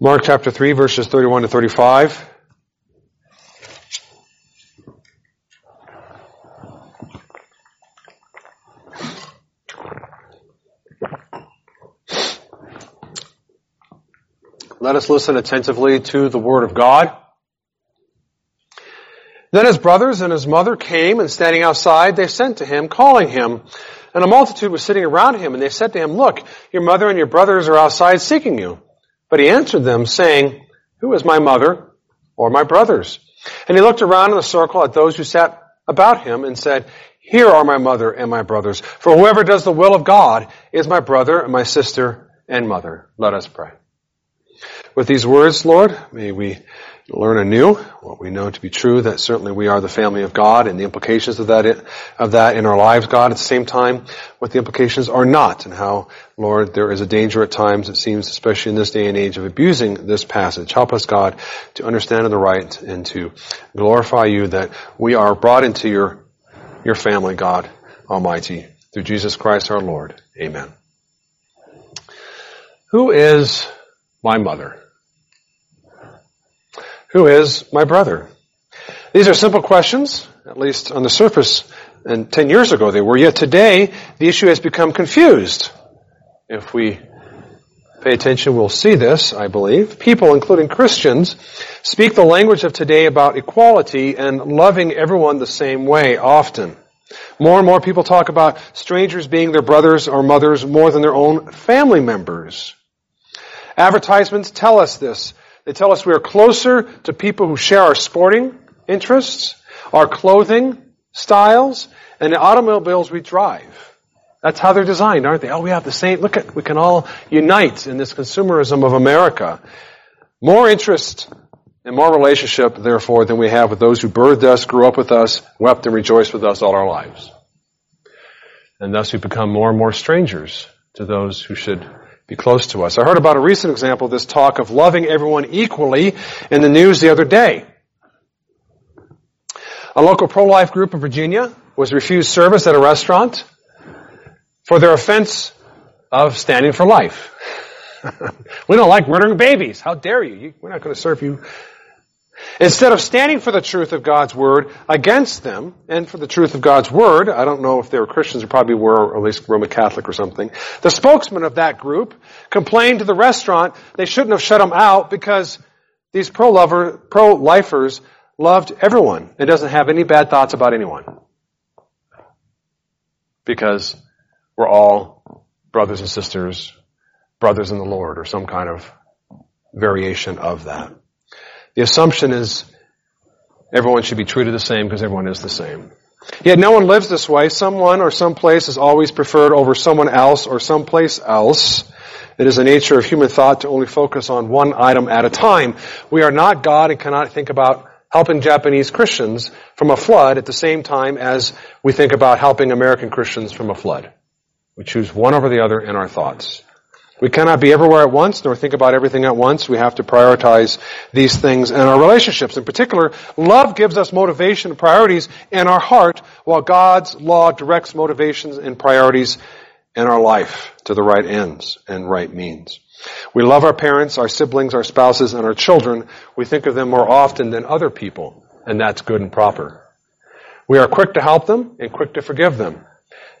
Mark 0.00 0.22
chapter 0.22 0.52
3 0.52 0.72
verses 0.74 1.08
31 1.08 1.42
to 1.42 1.48
35. 1.48 2.37
Let 14.80 14.96
us 14.96 15.10
listen 15.10 15.36
attentively 15.36 16.00
to 16.00 16.28
the 16.28 16.38
word 16.38 16.64
of 16.64 16.74
God. 16.74 17.16
Then 19.50 19.66
his 19.66 19.78
brothers 19.78 20.20
and 20.20 20.32
his 20.32 20.46
mother 20.46 20.76
came 20.76 21.20
and 21.20 21.30
standing 21.30 21.62
outside 21.62 22.16
they 22.16 22.26
sent 22.26 22.58
to 22.58 22.66
him 22.66 22.88
calling 22.88 23.28
him. 23.28 23.62
And 24.14 24.24
a 24.24 24.26
multitude 24.26 24.70
was 24.70 24.82
sitting 24.82 25.04
around 25.04 25.38
him 25.38 25.54
and 25.54 25.62
they 25.62 25.68
said 25.68 25.92
to 25.94 25.98
him, 25.98 26.12
look, 26.12 26.46
your 26.72 26.82
mother 26.82 27.08
and 27.08 27.18
your 27.18 27.26
brothers 27.26 27.68
are 27.68 27.76
outside 27.76 28.20
seeking 28.20 28.58
you. 28.58 28.80
But 29.30 29.40
he 29.40 29.48
answered 29.48 29.84
them, 29.84 30.06
saying, 30.06 30.66
Who 31.00 31.12
is 31.14 31.24
my 31.24 31.38
mother 31.38 31.90
or 32.36 32.50
my 32.50 32.62
brothers? 32.62 33.18
And 33.66 33.76
he 33.76 33.82
looked 33.82 34.02
around 34.02 34.30
in 34.30 34.36
the 34.36 34.42
circle 34.42 34.82
at 34.82 34.92
those 34.92 35.16
who 35.16 35.24
sat 35.24 35.62
about 35.86 36.22
him 36.22 36.44
and 36.44 36.58
said, 36.58 36.86
Here 37.20 37.48
are 37.48 37.64
my 37.64 37.78
mother 37.78 38.10
and 38.10 38.30
my 38.30 38.42
brothers. 38.42 38.80
For 38.80 39.16
whoever 39.16 39.44
does 39.44 39.64
the 39.64 39.72
will 39.72 39.94
of 39.94 40.04
God 40.04 40.48
is 40.72 40.88
my 40.88 41.00
brother 41.00 41.40
and 41.40 41.52
my 41.52 41.64
sister 41.64 42.30
and 42.48 42.68
mother. 42.68 43.10
Let 43.18 43.34
us 43.34 43.46
pray. 43.46 43.72
With 44.98 45.06
these 45.06 45.24
words, 45.24 45.64
Lord, 45.64 45.96
may 46.10 46.32
we 46.32 46.58
learn 47.08 47.38
anew 47.38 47.74
what 47.74 48.18
we 48.18 48.30
know 48.30 48.50
to 48.50 48.60
be 48.60 48.68
true, 48.68 49.02
that 49.02 49.20
certainly 49.20 49.52
we 49.52 49.68
are 49.68 49.80
the 49.80 49.88
family 49.88 50.24
of 50.24 50.32
God 50.32 50.66
and 50.66 50.76
the 50.76 50.82
implications 50.82 51.38
of 51.38 51.46
that, 51.46 51.84
of 52.18 52.32
that 52.32 52.56
in 52.56 52.66
our 52.66 52.76
lives, 52.76 53.06
God, 53.06 53.30
at 53.30 53.36
the 53.36 53.44
same 53.44 53.64
time, 53.64 54.06
what 54.40 54.50
the 54.50 54.58
implications 54.58 55.08
are 55.08 55.24
not 55.24 55.66
and 55.66 55.72
how, 55.72 56.08
Lord, 56.36 56.74
there 56.74 56.90
is 56.90 57.00
a 57.00 57.06
danger 57.06 57.44
at 57.44 57.52
times, 57.52 57.88
it 57.88 57.96
seems, 57.96 58.26
especially 58.26 58.70
in 58.70 58.76
this 58.76 58.90
day 58.90 59.06
and 59.06 59.16
age, 59.16 59.38
of 59.38 59.44
abusing 59.44 60.08
this 60.08 60.24
passage. 60.24 60.72
Help 60.72 60.92
us, 60.92 61.06
God, 61.06 61.38
to 61.74 61.86
understand 61.86 62.24
in 62.24 62.32
the 62.32 62.36
right 62.36 62.82
and 62.82 63.06
to 63.06 63.30
glorify 63.76 64.24
you 64.24 64.48
that 64.48 64.72
we 64.98 65.14
are 65.14 65.36
brought 65.36 65.62
into 65.62 65.88
your, 65.88 66.24
your 66.84 66.96
family, 66.96 67.36
God 67.36 67.70
Almighty, 68.10 68.66
through 68.92 69.04
Jesus 69.04 69.36
Christ 69.36 69.70
our 69.70 69.80
Lord. 69.80 70.20
Amen. 70.36 70.72
Who 72.90 73.12
is 73.12 73.64
my 74.24 74.38
mother? 74.38 74.82
Who 77.12 77.26
is 77.26 77.64
my 77.72 77.84
brother? 77.84 78.28
These 79.14 79.28
are 79.28 79.34
simple 79.34 79.62
questions, 79.62 80.28
at 80.44 80.58
least 80.58 80.92
on 80.92 81.02
the 81.02 81.08
surface, 81.08 81.64
and 82.04 82.30
10 82.30 82.50
years 82.50 82.72
ago 82.72 82.90
they 82.90 83.00
were, 83.00 83.16
yet 83.16 83.34
today 83.34 83.94
the 84.18 84.28
issue 84.28 84.46
has 84.48 84.60
become 84.60 84.92
confused. 84.92 85.70
If 86.50 86.74
we 86.74 87.00
pay 88.02 88.12
attention, 88.12 88.56
we'll 88.56 88.68
see 88.68 88.94
this, 88.94 89.32
I 89.32 89.48
believe. 89.48 89.98
People, 89.98 90.34
including 90.34 90.68
Christians, 90.68 91.36
speak 91.82 92.14
the 92.14 92.24
language 92.24 92.64
of 92.64 92.74
today 92.74 93.06
about 93.06 93.38
equality 93.38 94.16
and 94.18 94.40
loving 94.42 94.92
everyone 94.92 95.38
the 95.38 95.46
same 95.46 95.86
way 95.86 96.18
often. 96.18 96.76
More 97.38 97.58
and 97.58 97.66
more 97.66 97.80
people 97.80 98.04
talk 98.04 98.28
about 98.28 98.58
strangers 98.74 99.26
being 99.26 99.52
their 99.52 99.62
brothers 99.62 100.08
or 100.08 100.22
mothers 100.22 100.66
more 100.66 100.90
than 100.90 101.00
their 101.00 101.14
own 101.14 101.52
family 101.52 102.00
members. 102.00 102.74
Advertisements 103.78 104.50
tell 104.50 104.78
us 104.78 104.98
this 104.98 105.32
they 105.68 105.74
tell 105.74 105.92
us 105.92 106.06
we 106.06 106.14
are 106.14 106.18
closer 106.18 106.84
to 107.02 107.12
people 107.12 107.46
who 107.46 107.58
share 107.58 107.82
our 107.82 107.94
sporting 107.94 108.58
interests, 108.86 109.54
our 109.92 110.08
clothing 110.08 110.82
styles, 111.12 111.88
and 112.20 112.32
the 112.32 112.38
automobiles 112.38 113.10
we 113.10 113.20
drive. 113.20 113.94
That's 114.42 114.58
how 114.58 114.72
they're 114.72 114.86
designed, 114.86 115.26
aren't 115.26 115.42
they? 115.42 115.50
Oh, 115.50 115.60
we 115.60 115.68
have 115.68 115.84
the 115.84 115.92
same, 115.92 116.20
look 116.20 116.38
at, 116.38 116.54
we 116.54 116.62
can 116.62 116.78
all 116.78 117.06
unite 117.28 117.86
in 117.86 117.98
this 117.98 118.14
consumerism 118.14 118.82
of 118.82 118.94
America. 118.94 119.60
More 120.40 120.70
interest 120.70 121.30
and 121.84 121.94
more 121.94 122.16
relationship, 122.16 122.76
therefore, 122.76 123.26
than 123.26 123.36
we 123.36 123.50
have 123.50 123.68
with 123.68 123.78
those 123.78 124.00
who 124.00 124.08
birthed 124.08 124.44
us, 124.44 124.64
grew 124.64 124.86
up 124.86 124.96
with 124.96 125.12
us, 125.12 125.42
wept 125.58 125.84
and 125.84 125.94
rejoiced 125.94 126.32
with 126.32 126.44
us 126.44 126.62
all 126.62 126.74
our 126.74 126.88
lives. 126.88 127.30
And 128.80 128.94
thus 128.94 129.12
we 129.12 129.18
become 129.18 129.52
more 129.52 129.68
and 129.68 129.78
more 129.78 129.92
strangers 129.92 130.66
to 130.94 131.04
those 131.04 131.42
who 131.42 131.54
should 131.54 131.86
be 132.28 132.36
close 132.36 132.68
to 132.68 132.84
us. 132.84 132.98
I 132.98 133.04
heard 133.04 133.16
about 133.16 133.36
a 133.36 133.40
recent 133.40 133.70
example 133.70 134.04
of 134.04 134.10
this 134.10 134.26
talk 134.26 134.58
of 134.58 134.70
loving 134.70 135.06
everyone 135.06 135.46
equally 135.46 136.14
in 136.50 136.60
the 136.60 136.68
news 136.68 137.00
the 137.00 137.08
other 137.08 137.24
day. 137.24 137.64
A 139.96 140.02
local 140.02 140.28
pro-life 140.28 140.70
group 140.70 140.92
in 140.92 141.00
Virginia 141.00 141.50
was 141.74 141.90
refused 141.90 142.28
service 142.28 142.66
at 142.66 142.74
a 142.74 142.78
restaurant 142.78 143.44
for 144.62 144.78
their 144.78 144.92
offense 144.92 145.52
of 146.12 146.36
standing 146.36 146.72
for 146.72 146.84
life. 146.84 147.34
we 148.68 148.76
don't 148.76 148.90
like 148.90 149.08
murdering 149.08 149.38
babies. 149.38 149.80
How 149.80 149.94
dare 149.94 150.22
you? 150.22 150.52
We're 150.60 150.68
not 150.68 150.82
going 150.82 150.94
to 150.94 151.00
serve 151.00 151.22
you 151.22 151.42
Instead 152.60 152.92
of 152.92 153.00
standing 153.00 153.40
for 153.40 153.52
the 153.52 153.60
truth 153.60 153.92
of 153.92 154.02
God's 154.02 154.34
Word 154.34 154.70
against 154.88 155.42
them, 155.42 155.74
and 155.88 156.08
for 156.08 156.18
the 156.18 156.26
truth 156.26 156.54
of 156.54 156.60
God's 156.60 156.90
Word, 156.90 157.28
I 157.28 157.44
don't 157.44 157.62
know 157.62 157.78
if 157.78 157.90
they 157.90 158.00
were 158.00 158.06
Christians 158.06 158.42
or 158.42 158.48
probably 158.48 158.74
were, 158.74 159.12
or 159.12 159.16
at 159.16 159.22
least 159.22 159.48
Roman 159.48 159.68
Catholic 159.68 160.08
or 160.08 160.12
something, 160.12 160.50
the 160.82 160.90
spokesman 160.90 161.44
of 161.44 161.54
that 161.56 161.78
group 161.78 162.14
complained 162.50 162.98
to 162.98 163.04
the 163.04 163.14
restaurant 163.14 163.74
they 163.96 164.06
shouldn't 164.06 164.32
have 164.32 164.42
shut 164.42 164.60
them 164.60 164.72
out 164.72 165.10
because 165.10 165.58
these 166.12 166.30
pro-lifers 166.30 168.00
loved 168.38 168.72
everyone 168.80 169.30
and 169.38 169.46
doesn't 169.46 169.70
have 169.70 169.88
any 169.88 170.02
bad 170.02 170.30
thoughts 170.30 170.54
about 170.54 170.74
anyone. 170.74 171.04
Because 173.44 173.94
we're 174.56 174.68
all 174.68 175.44
brothers 175.70 176.00
and 176.00 176.08
sisters, 176.08 176.72
brothers 177.40 177.70
in 177.70 177.78
the 177.78 177.84
Lord, 177.84 178.18
or 178.18 178.24
some 178.24 178.46
kind 178.46 178.68
of 178.68 178.90
variation 179.72 180.38
of 180.38 180.64
that. 180.64 180.94
The 181.78 181.84
assumption 181.84 182.32
is 182.32 182.64
everyone 183.72 184.02
should 184.02 184.18
be 184.18 184.24
treated 184.24 184.52
the 184.52 184.58
same 184.58 184.86
because 184.86 185.00
everyone 185.00 185.28
is 185.28 185.42
the 185.42 185.48
same. 185.48 185.92
Yet 186.44 186.58
no 186.58 186.72
one 186.72 186.88
lives 186.88 187.08
this 187.08 187.28
way. 187.28 187.50
Someone 187.50 188.00
or 188.00 188.10
some 188.10 188.34
place 188.34 188.66
is 188.66 188.78
always 188.78 189.12
preferred 189.12 189.52
over 189.52 189.76
someone 189.76 190.08
else 190.08 190.48
or 190.48 190.58
someplace 190.58 191.20
else. 191.24 191.88
It 192.36 192.48
is 192.48 192.56
the 192.56 192.64
nature 192.64 192.98
of 192.98 193.04
human 193.04 193.28
thought 193.28 193.60
to 193.60 193.68
only 193.68 193.86
focus 193.86 194.28
on 194.28 194.48
one 194.48 194.74
item 194.74 195.08
at 195.08 195.24
a 195.24 195.30
time. 195.30 195.76
We 196.10 196.22
are 196.22 196.32
not 196.32 196.64
God 196.64 196.90
and 196.90 196.98
cannot 196.98 197.30
think 197.30 197.48
about 197.48 197.88
helping 198.10 198.40
Japanese 198.40 198.90
Christians 198.90 199.52
from 199.76 199.92
a 199.92 199.96
flood 199.96 200.36
at 200.36 200.46
the 200.46 200.52
same 200.52 200.82
time 200.82 201.16
as 201.16 201.52
we 201.84 201.92
think 201.92 202.12
about 202.12 202.40
helping 202.40 202.72
American 202.72 203.08
Christians 203.08 203.52
from 203.52 203.70
a 203.70 203.76
flood. 203.76 204.12
We 204.74 204.82
choose 204.82 205.14
one 205.14 205.32
over 205.32 205.48
the 205.48 205.62
other 205.62 205.78
in 205.78 205.94
our 205.94 206.08
thoughts. 206.08 206.64
We 207.20 207.30
cannot 207.30 207.60
be 207.60 207.72
everywhere 207.72 208.02
at 208.02 208.12
once, 208.12 208.44
nor 208.44 208.54
think 208.54 208.74
about 208.74 208.94
everything 208.94 209.24
at 209.24 209.36
once. 209.36 209.68
We 209.68 209.76
have 209.76 209.96
to 209.96 210.04
prioritize 210.04 210.78
these 211.12 211.36
things 211.36 211.70
in 211.70 211.80
our 211.80 211.98
relationships. 211.98 212.56
In 212.56 212.64
particular, 212.64 213.12
love 213.36 213.74
gives 213.74 213.96
us 213.96 214.12
motivation 214.12 214.70
and 214.70 214.78
priorities 214.78 215.28
in 215.50 215.66
our 215.66 215.80
heart, 215.80 216.20
while 216.44 216.62
God's 216.62 217.16
law 217.16 217.50
directs 217.50 217.94
motivations 217.94 218.56
and 218.56 218.78
priorities 218.78 219.38
in 219.96 220.06
our 220.06 220.20
life 220.20 220.72
to 220.84 220.94
the 220.94 221.02
right 221.02 221.26
ends 221.26 221.78
and 221.88 222.08
right 222.08 222.32
means. 222.32 222.78
We 223.34 223.42
love 223.42 223.64
our 223.64 223.74
parents, 223.74 224.18
our 224.18 224.28
siblings, 224.28 224.74
our 224.74 224.84
spouses, 224.84 225.34
and 225.34 225.44
our 225.44 225.54
children. 225.54 226.06
We 226.36 226.44
think 226.44 226.66
of 226.66 226.74
them 226.74 226.90
more 226.90 227.08
often 227.08 227.50
than 227.50 227.64
other 227.64 227.90
people, 227.90 228.44
and 228.64 228.80
that's 228.80 229.02
good 229.02 229.20
and 229.20 229.32
proper. 229.32 229.84
We 230.68 230.78
are 230.78 230.86
quick 230.86 231.14
to 231.14 231.22
help 231.22 231.46
them 231.46 231.76
and 231.80 231.92
quick 231.92 232.14
to 232.14 232.22
forgive 232.22 232.58
them. 232.58 232.84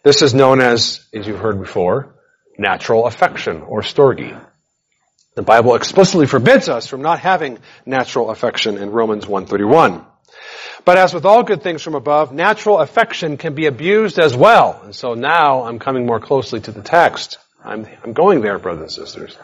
This 0.02 0.22
is 0.22 0.34
known 0.34 0.60
as, 0.60 1.06
as 1.12 1.26
you've 1.26 1.40
heard 1.40 1.60
before, 1.60 2.14
natural 2.58 3.06
affection 3.06 3.62
or 3.62 3.82
storge. 3.82 4.38
The 5.36 5.42
Bible 5.42 5.76
explicitly 5.76 6.26
forbids 6.26 6.68
us 6.68 6.88
from 6.88 7.00
not 7.00 7.20
having 7.20 7.58
natural 7.86 8.30
affection 8.30 8.76
in 8.76 8.90
Romans 8.90 9.26
131. 9.26 10.04
But 10.84 10.98
as 10.98 11.14
with 11.14 11.24
all 11.24 11.44
good 11.44 11.62
things 11.62 11.82
from 11.82 11.94
above, 11.94 12.32
natural 12.32 12.80
affection 12.80 13.36
can 13.36 13.54
be 13.54 13.66
abused 13.66 14.18
as 14.18 14.36
well. 14.36 14.80
And 14.82 14.94
so 14.94 15.14
now 15.14 15.64
I'm 15.64 15.78
coming 15.78 16.06
more 16.06 16.18
closely 16.18 16.60
to 16.60 16.72
the 16.72 16.82
text. 16.82 17.38
I'm, 17.64 17.86
I'm 18.02 18.12
going 18.12 18.40
there, 18.40 18.58
brothers 18.58 18.98
and 18.98 19.06
sisters. 19.06 19.36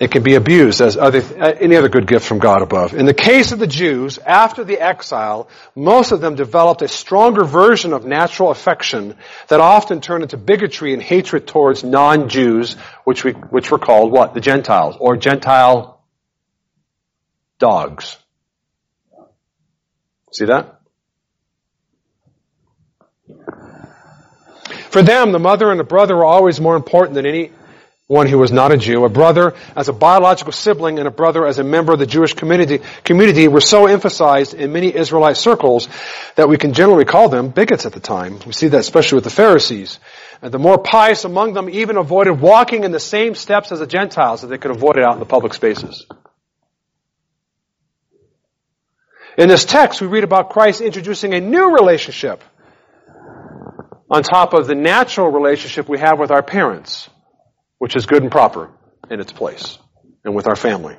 It 0.00 0.12
can 0.12 0.22
be 0.22 0.36
abused 0.36 0.80
as 0.80 0.96
other, 0.96 1.18
uh, 1.18 1.54
any 1.60 1.74
other 1.74 1.88
good 1.88 2.06
gift 2.06 2.24
from 2.24 2.38
God 2.38 2.62
above. 2.62 2.94
In 2.94 3.04
the 3.04 3.14
case 3.14 3.50
of 3.50 3.58
the 3.58 3.66
Jews, 3.66 4.18
after 4.18 4.62
the 4.62 4.78
exile, 4.78 5.48
most 5.74 6.12
of 6.12 6.20
them 6.20 6.36
developed 6.36 6.82
a 6.82 6.88
stronger 6.88 7.42
version 7.42 7.92
of 7.92 8.04
natural 8.04 8.52
affection 8.52 9.16
that 9.48 9.58
often 9.58 10.00
turned 10.00 10.22
into 10.22 10.36
bigotry 10.36 10.92
and 10.92 11.02
hatred 11.02 11.48
towards 11.48 11.82
non-Jews, 11.82 12.74
which 13.02 13.24
we, 13.24 13.32
which 13.32 13.72
were 13.72 13.78
called 13.78 14.12
what? 14.12 14.34
The 14.34 14.40
Gentiles, 14.40 14.96
or 15.00 15.16
Gentile 15.16 16.00
dogs. 17.58 18.16
See 20.32 20.44
that? 20.44 20.78
For 24.90 25.02
them, 25.02 25.32
the 25.32 25.40
mother 25.40 25.72
and 25.72 25.80
the 25.80 25.84
brother 25.84 26.14
were 26.14 26.24
always 26.24 26.60
more 26.60 26.76
important 26.76 27.14
than 27.14 27.26
any 27.26 27.50
one 28.08 28.26
who 28.26 28.38
was 28.38 28.50
not 28.50 28.72
a 28.72 28.78
Jew. 28.78 29.04
A 29.04 29.10
brother 29.10 29.54
as 29.76 29.90
a 29.90 29.92
biological 29.92 30.52
sibling 30.52 30.98
and 30.98 31.06
a 31.06 31.10
brother 31.10 31.46
as 31.46 31.58
a 31.58 31.64
member 31.64 31.92
of 31.92 31.98
the 31.98 32.06
Jewish 32.06 32.32
community, 32.32 32.80
community 33.04 33.48
were 33.48 33.60
so 33.60 33.86
emphasized 33.86 34.54
in 34.54 34.72
many 34.72 34.94
Israelite 34.94 35.36
circles 35.36 35.88
that 36.34 36.48
we 36.48 36.56
can 36.56 36.72
generally 36.72 37.04
call 37.04 37.28
them 37.28 37.50
bigots 37.50 37.84
at 37.84 37.92
the 37.92 38.00
time. 38.00 38.38
We 38.46 38.54
see 38.54 38.68
that 38.68 38.80
especially 38.80 39.16
with 39.16 39.24
the 39.24 39.30
Pharisees. 39.30 40.00
And 40.40 40.54
the 40.54 40.58
more 40.58 40.78
pious 40.78 41.26
among 41.26 41.52
them 41.52 41.68
even 41.68 41.98
avoided 41.98 42.40
walking 42.40 42.84
in 42.84 42.92
the 42.92 43.00
same 43.00 43.34
steps 43.34 43.72
as 43.72 43.80
the 43.80 43.86
Gentiles 43.86 44.40
that 44.40 44.46
they 44.46 44.56
could 44.56 44.70
avoid 44.70 44.96
it 44.96 45.04
out 45.04 45.12
in 45.12 45.20
the 45.20 45.26
public 45.26 45.52
spaces. 45.52 46.06
In 49.36 49.48
this 49.48 49.66
text, 49.66 50.00
we 50.00 50.06
read 50.06 50.24
about 50.24 50.48
Christ 50.48 50.80
introducing 50.80 51.34
a 51.34 51.40
new 51.42 51.74
relationship 51.74 52.42
on 54.10 54.22
top 54.22 54.54
of 54.54 54.66
the 54.66 54.74
natural 54.74 55.30
relationship 55.30 55.90
we 55.90 55.98
have 55.98 56.18
with 56.18 56.30
our 56.30 56.42
parents, 56.42 57.10
which 57.78 57.96
is 57.96 58.06
good 58.06 58.22
and 58.22 58.30
proper 58.30 58.70
in 59.10 59.20
its 59.20 59.32
place, 59.32 59.78
and 60.24 60.34
with 60.34 60.46
our 60.46 60.56
family. 60.56 60.96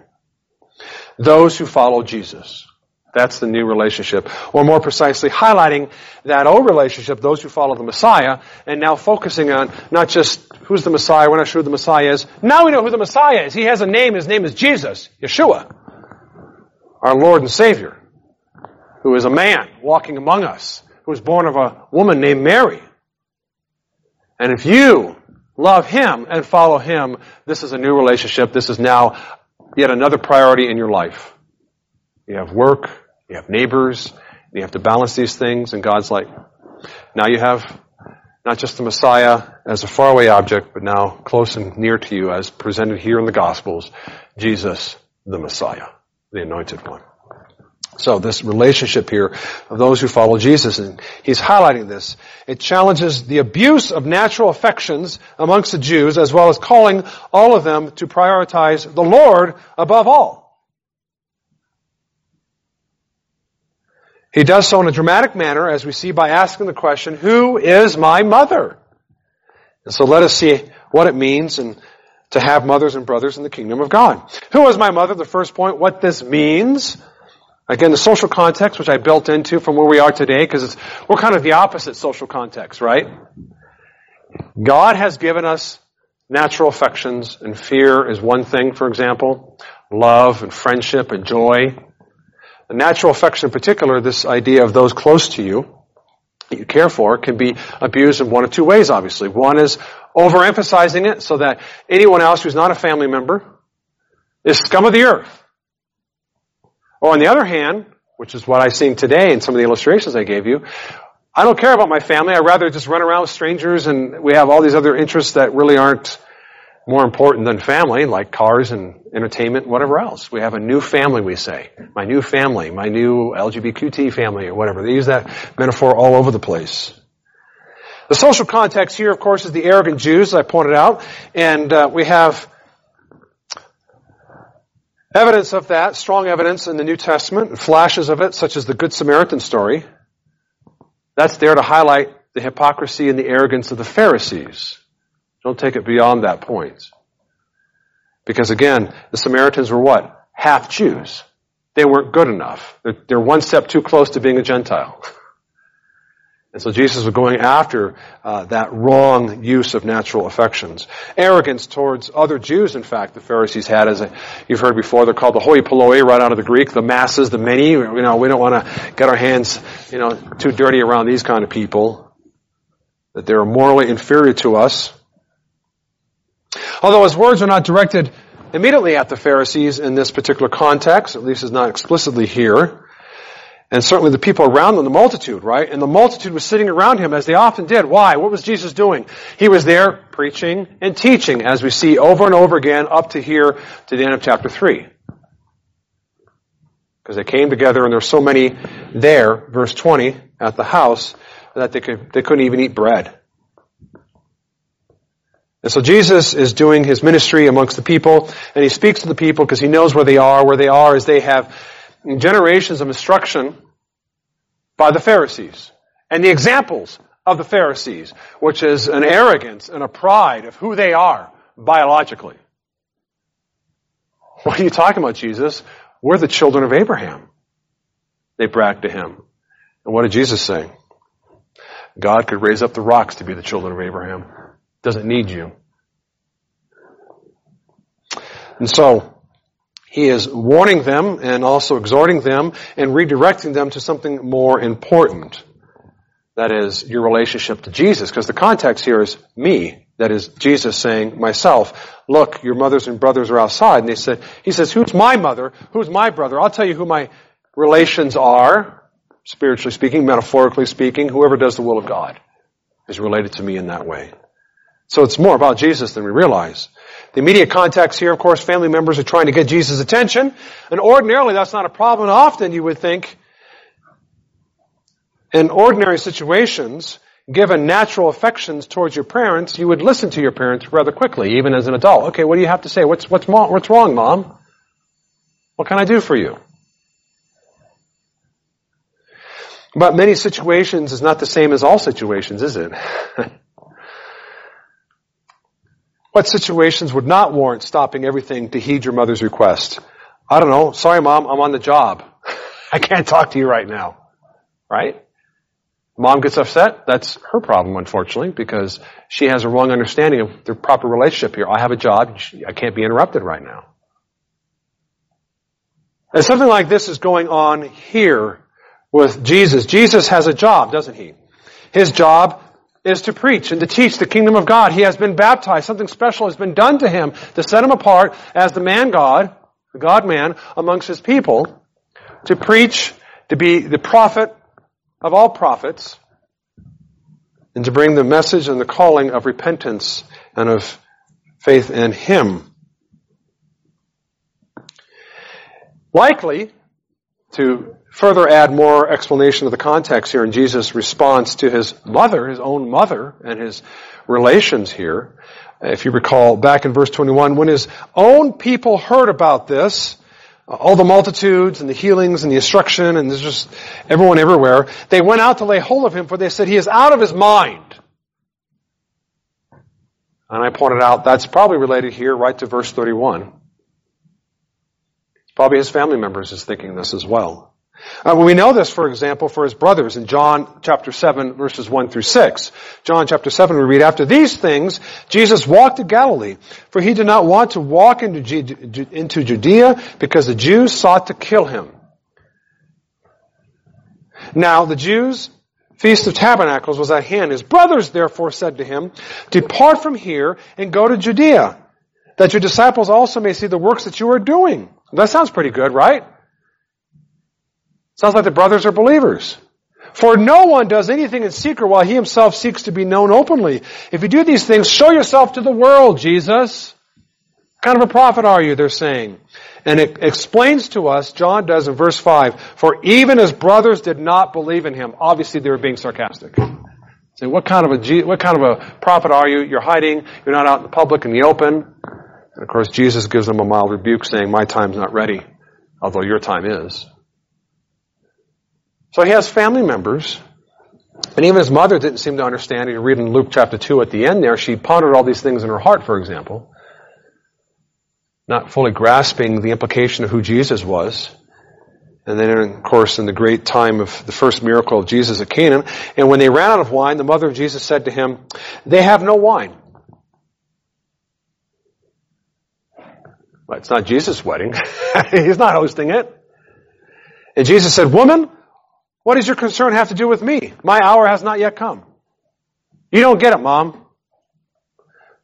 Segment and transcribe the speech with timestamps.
[1.18, 2.66] Those who follow Jesus.
[3.14, 4.30] That's the new relationship.
[4.54, 5.90] Or more precisely, highlighting
[6.24, 10.84] that old relationship, those who follow the Messiah, and now focusing on not just who's
[10.84, 12.28] the Messiah, we're not sure who the Messiah is.
[12.42, 13.54] Now we know who the Messiah is.
[13.54, 15.74] He has a name, his name is Jesus, Yeshua,
[17.02, 17.98] our Lord and Savior,
[19.02, 22.82] who is a man walking among us, who was born of a woman named Mary.
[24.40, 25.19] And if you
[25.60, 28.54] love Him and follow Him, this is a new relationship.
[28.54, 29.22] This is now
[29.76, 31.34] yet another priority in your life.
[32.26, 32.90] You have work,
[33.28, 34.12] you have neighbors,
[34.54, 36.28] you have to balance these things, and God's like,
[37.16, 37.80] now you have
[38.46, 42.32] not just the Messiah as a faraway object, but now close and near to you
[42.32, 43.92] as presented here in the Gospels,
[44.38, 44.96] Jesus
[45.26, 45.88] the Messiah,
[46.32, 47.02] the anointed one.
[48.00, 49.36] So this relationship here
[49.70, 52.16] of those who follow Jesus, and he's highlighting this.
[52.48, 57.56] It challenges the abuse of natural affections amongst the Jews, as well as calling all
[57.56, 60.40] of them to prioritize the Lord above all.
[64.32, 67.58] He does so in a dramatic manner, as we see by asking the question, who
[67.58, 68.78] is my mother?
[69.84, 71.76] And so let us see what it means and
[72.30, 74.22] to have mothers and brothers in the kingdom of God.
[74.54, 75.16] Who is my mother?
[75.16, 76.96] The first point, what this means.
[77.70, 80.76] Again, the social context, which I built into from where we are today, because
[81.08, 83.06] we're kind of the opposite social context, right?
[84.62, 85.78] God has given us
[86.30, 89.60] natural affections, and fear is one thing, for example.
[89.92, 91.76] Love and friendship and joy.
[92.70, 95.78] The natural affection in particular, this idea of those close to you,
[96.50, 99.30] that you care for, can be abused in one of two ways, obviously.
[99.30, 99.78] One is
[100.18, 103.44] overemphasizing it so that anyone else who's not a family member
[104.44, 105.44] is scum of the earth.
[107.02, 107.86] Or on the other hand,
[108.18, 110.66] which is what I've seen today in some of the illustrations I gave you,
[111.34, 112.34] I don't care about my family.
[112.34, 115.54] I'd rather just run around with strangers and we have all these other interests that
[115.54, 116.18] really aren't
[116.90, 120.32] more important than family, like cars and entertainment, and whatever else.
[120.32, 121.70] We have a new family, we say.
[121.96, 124.82] My new family, my new LGBTQ family, or whatever.
[124.82, 126.94] They use that metaphor all over the place.
[128.08, 131.72] The social context here, of course, is the arrogant Jews, as I pointed out, and
[131.72, 132.50] uh, we have
[135.14, 138.76] Evidence of that, strong evidence in the New Testament, flashes of it, such as the
[138.76, 139.84] Good Samaritan story.
[141.16, 144.78] That's there to highlight the hypocrisy and the arrogance of the Pharisees.
[145.44, 146.84] Don't take it beyond that point.
[148.24, 150.28] Because again, the Samaritans were what?
[150.32, 151.24] Half Jews.
[151.74, 152.78] They weren't good enough.
[152.84, 155.04] They're, they're one step too close to being a Gentile.
[156.52, 160.88] And so Jesus was going after uh, that wrong use of natural affections.
[161.16, 164.04] Arrogance towards other Jews, in fact, the Pharisees had, as
[164.48, 167.30] you've heard before, they're called the hoi polloi, right out of the Greek, the masses,
[167.30, 167.70] the many.
[167.72, 169.60] You know, we don't want to get our hands,
[169.92, 172.12] you know, too dirty around these kind of people.
[173.14, 174.92] That they're morally inferior to us.
[176.82, 178.12] Although his words are not directed
[178.54, 182.89] immediately at the Pharisees in this particular context, at least is not explicitly here.
[183.72, 185.70] And certainly the people around them, the multitude, right?
[185.70, 187.86] And the multitude was sitting around him as they often did.
[187.86, 188.16] Why?
[188.16, 189.06] What was Jesus doing?
[189.38, 193.22] He was there preaching and teaching, as we see over and over again up to
[193.22, 194.88] here to the end of chapter 3.
[197.04, 198.56] Because they came together and there's so many
[198.94, 201.14] there, verse 20, at the house,
[201.56, 203.16] that they, could, they couldn't even eat bread.
[205.62, 209.16] And so Jesus is doing his ministry amongst the people, and he speaks to the
[209.16, 210.46] people because he knows where they are.
[210.46, 211.54] Where they are is they have
[212.18, 213.58] generations of instruction
[214.78, 215.72] by the Pharisees.
[216.10, 220.76] And the examples of the Pharisees, which is an arrogance and a pride of who
[220.76, 222.38] they are biologically.
[224.44, 225.62] What are you talking about, Jesus?
[226.02, 227.30] We're the children of Abraham.
[228.38, 229.22] They bragged to him.
[229.86, 230.72] And what did Jesus say?
[232.00, 234.26] God could raise up the rocks to be the children of Abraham
[234.82, 235.52] doesn't need you.
[238.60, 239.19] And so,
[239.90, 245.44] he is warning them and also exhorting them and redirecting them to something more important.
[246.36, 248.10] That is your relationship to Jesus.
[248.10, 249.88] Because the context here is me.
[249.98, 253.80] That is Jesus saying, myself, look, your mothers and brothers are outside.
[253.80, 255.52] And they said, he says, who's my mother?
[255.74, 256.40] Who's my brother?
[256.40, 257.10] I'll tell you who my
[257.58, 258.84] relations are,
[259.26, 261.10] spiritually speaking, metaphorically speaking.
[261.10, 262.18] Whoever does the will of God
[262.88, 264.12] is related to me in that way.
[264.88, 266.70] So it's more about Jesus than we realize.
[267.14, 270.34] The immediate context here, of course, family members are trying to get Jesus' attention.
[270.70, 272.10] And ordinarily that's not a problem.
[272.10, 273.18] Often you would think
[275.34, 277.00] in ordinary situations,
[277.32, 281.54] given natural affections towards your parents, you would listen to your parents rather quickly, even
[281.54, 282.10] as an adult.
[282.10, 282.86] Okay, what do you have to say?
[282.86, 284.38] What's, what's, what's wrong, mom?
[285.56, 286.38] What can I do for you?
[289.76, 292.72] But many situations is not the same as all situations, is it?
[296.20, 299.80] What situations would not warrant stopping everything to heed your mother's request?
[300.30, 300.74] I don't know.
[300.74, 302.04] Sorry, mom, I'm on the job.
[302.74, 304.10] I can't talk to you right now.
[304.70, 305.02] Right?
[305.98, 306.86] Mom gets upset.
[306.86, 311.48] That's her problem, unfortunately, because she has a wrong understanding of the proper relationship here.
[311.48, 312.20] I have a job.
[312.46, 313.68] I can't be interrupted right now.
[316.14, 318.42] And something like this is going on here
[318.92, 319.66] with Jesus.
[319.66, 321.14] Jesus has a job, doesn't he?
[321.72, 322.44] His job
[322.84, 324.72] is to preach and to teach the kingdom of God.
[324.72, 325.66] He has been baptized.
[325.66, 329.36] Something special has been done to him to set him apart as the man God,
[329.74, 331.64] the God man amongst his people,
[332.26, 332.94] to preach,
[333.30, 334.36] to be the prophet
[335.02, 335.98] of all prophets,
[337.56, 340.04] and to bring the message and the calling of repentance
[340.36, 340.80] and of
[341.40, 342.46] faith in him.
[345.92, 346.52] Likely,
[347.32, 352.28] to further add more explanation of the context here in Jesus' response to his mother,
[352.28, 353.62] his own mother, and his
[354.08, 355.14] relations here.
[355.62, 359.98] If you recall back in verse 21, when his own people heard about this,
[360.48, 363.50] all the multitudes and the healings and the instruction and there's just
[363.88, 366.68] everyone everywhere, they went out to lay hold of him for they said he is
[366.68, 367.76] out of his mind.
[370.30, 373.34] And I pointed out that's probably related here right to verse 31.
[375.36, 377.54] Probably his family members is thinking this as well.
[378.04, 381.90] Uh, we know this, for example, for his brothers in John chapter 7 verses 1
[381.90, 382.52] through 6.
[382.84, 386.38] John chapter 7 we read, After these things, Jesus walked to Galilee,
[386.72, 391.14] for he did not want to walk into, into Judea because the Jews sought to
[391.14, 391.70] kill him.
[394.36, 395.30] Now the Jews'
[395.78, 397.32] Feast of Tabernacles was at hand.
[397.32, 398.92] His brothers therefore said to him,
[399.32, 401.58] Depart from here and go to Judea,
[402.18, 404.70] that your disciples also may see the works that you are doing.
[404.92, 406.04] That sounds pretty good, right?
[408.00, 409.36] Sounds like the brothers are believers.
[409.94, 413.62] For no one does anything in secret while he himself seeks to be known openly.
[413.92, 416.74] If you do these things, show yourself to the world, Jesus.
[416.96, 419.20] What kind of a prophet are you, they're saying.
[419.66, 424.00] And it explains to us, John does in verse 5, for even his brothers did
[424.00, 424.94] not believe in him.
[424.98, 426.38] Obviously they were being sarcastic.
[427.16, 429.44] Say, what kind of a, what kind of a prophet are you?
[429.44, 430.06] You're hiding.
[430.26, 431.76] You're not out in the public in the open.
[431.84, 435.20] And of course, Jesus gives them a mild rebuke saying, my time's not ready,
[435.82, 436.86] although your time is.
[438.92, 440.20] So he has family members,
[441.16, 442.70] and even his mother didn't seem to understand.
[442.70, 445.44] You read in Luke chapter 2 at the end there, she pondered all these things
[445.44, 446.52] in her heart, for example,
[448.28, 451.10] not fully grasping the implication of who Jesus was.
[452.08, 455.30] And then, of course, in the great time of the first miracle of Jesus at
[455.30, 455.64] Cana,
[455.96, 458.18] and when they ran out of wine, the mother of Jesus said to him,
[458.66, 459.56] They have no wine.
[463.52, 464.54] It's not Jesus' wedding.
[465.12, 466.16] He's not hosting it.
[467.36, 468.30] And Jesus said, Woman,
[469.04, 470.54] what does your concern have to do with me?
[470.64, 471.84] My hour has not yet come.
[472.92, 473.86] You don't get it, Mom.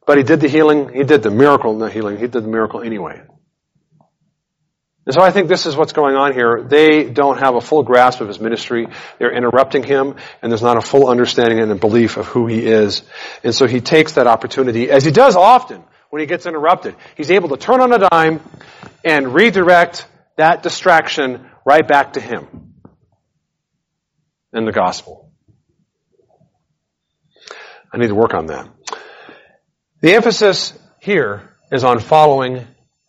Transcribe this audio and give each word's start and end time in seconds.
But 0.06 0.18
he 0.18 0.24
did 0.24 0.40
the 0.40 0.48
healing, 0.48 0.92
he 0.94 1.02
did 1.02 1.22
the 1.22 1.30
miracle, 1.30 1.74
not 1.74 1.92
healing, 1.92 2.16
he 2.16 2.28
did 2.28 2.44
the 2.44 2.48
miracle 2.48 2.80
anyway. 2.80 3.22
And 5.04 5.14
so 5.14 5.20
I 5.20 5.30
think 5.30 5.48
this 5.48 5.66
is 5.66 5.76
what's 5.76 5.92
going 5.92 6.16
on 6.16 6.32
here. 6.32 6.64
They 6.64 7.04
don't 7.04 7.38
have 7.38 7.54
a 7.54 7.60
full 7.60 7.82
grasp 7.82 8.20
of 8.20 8.28
his 8.28 8.40
ministry. 8.40 8.88
They're 9.18 9.32
interrupting 9.32 9.84
him, 9.84 10.16
and 10.42 10.50
there's 10.50 10.62
not 10.62 10.76
a 10.76 10.80
full 10.80 11.08
understanding 11.08 11.60
and 11.60 11.70
a 11.70 11.76
belief 11.76 12.16
of 12.16 12.26
who 12.26 12.46
he 12.46 12.66
is. 12.66 13.02
And 13.44 13.54
so 13.54 13.66
he 13.66 13.80
takes 13.80 14.12
that 14.12 14.26
opportunity, 14.26 14.90
as 14.90 15.04
he 15.04 15.12
does 15.12 15.36
often 15.36 15.82
when 16.10 16.20
he 16.20 16.26
gets 16.26 16.46
interrupted. 16.46 16.96
He's 17.16 17.30
able 17.30 17.50
to 17.50 17.56
turn 17.56 17.80
on 17.80 17.92
a 17.92 18.08
dime 18.10 18.40
and 19.04 19.32
redirect 19.32 20.06
that 20.36 20.62
distraction 20.62 21.46
right 21.64 21.86
back 21.86 22.14
to 22.14 22.20
him 22.20 22.65
in 24.56 24.64
the 24.64 24.72
gospel. 24.72 25.30
I 27.92 27.98
need 27.98 28.08
to 28.08 28.14
work 28.14 28.34
on 28.34 28.46
that. 28.46 28.68
The 30.00 30.14
emphasis 30.14 30.72
here 31.00 31.50
is 31.72 31.84
on 31.84 32.00
following 32.00 32.66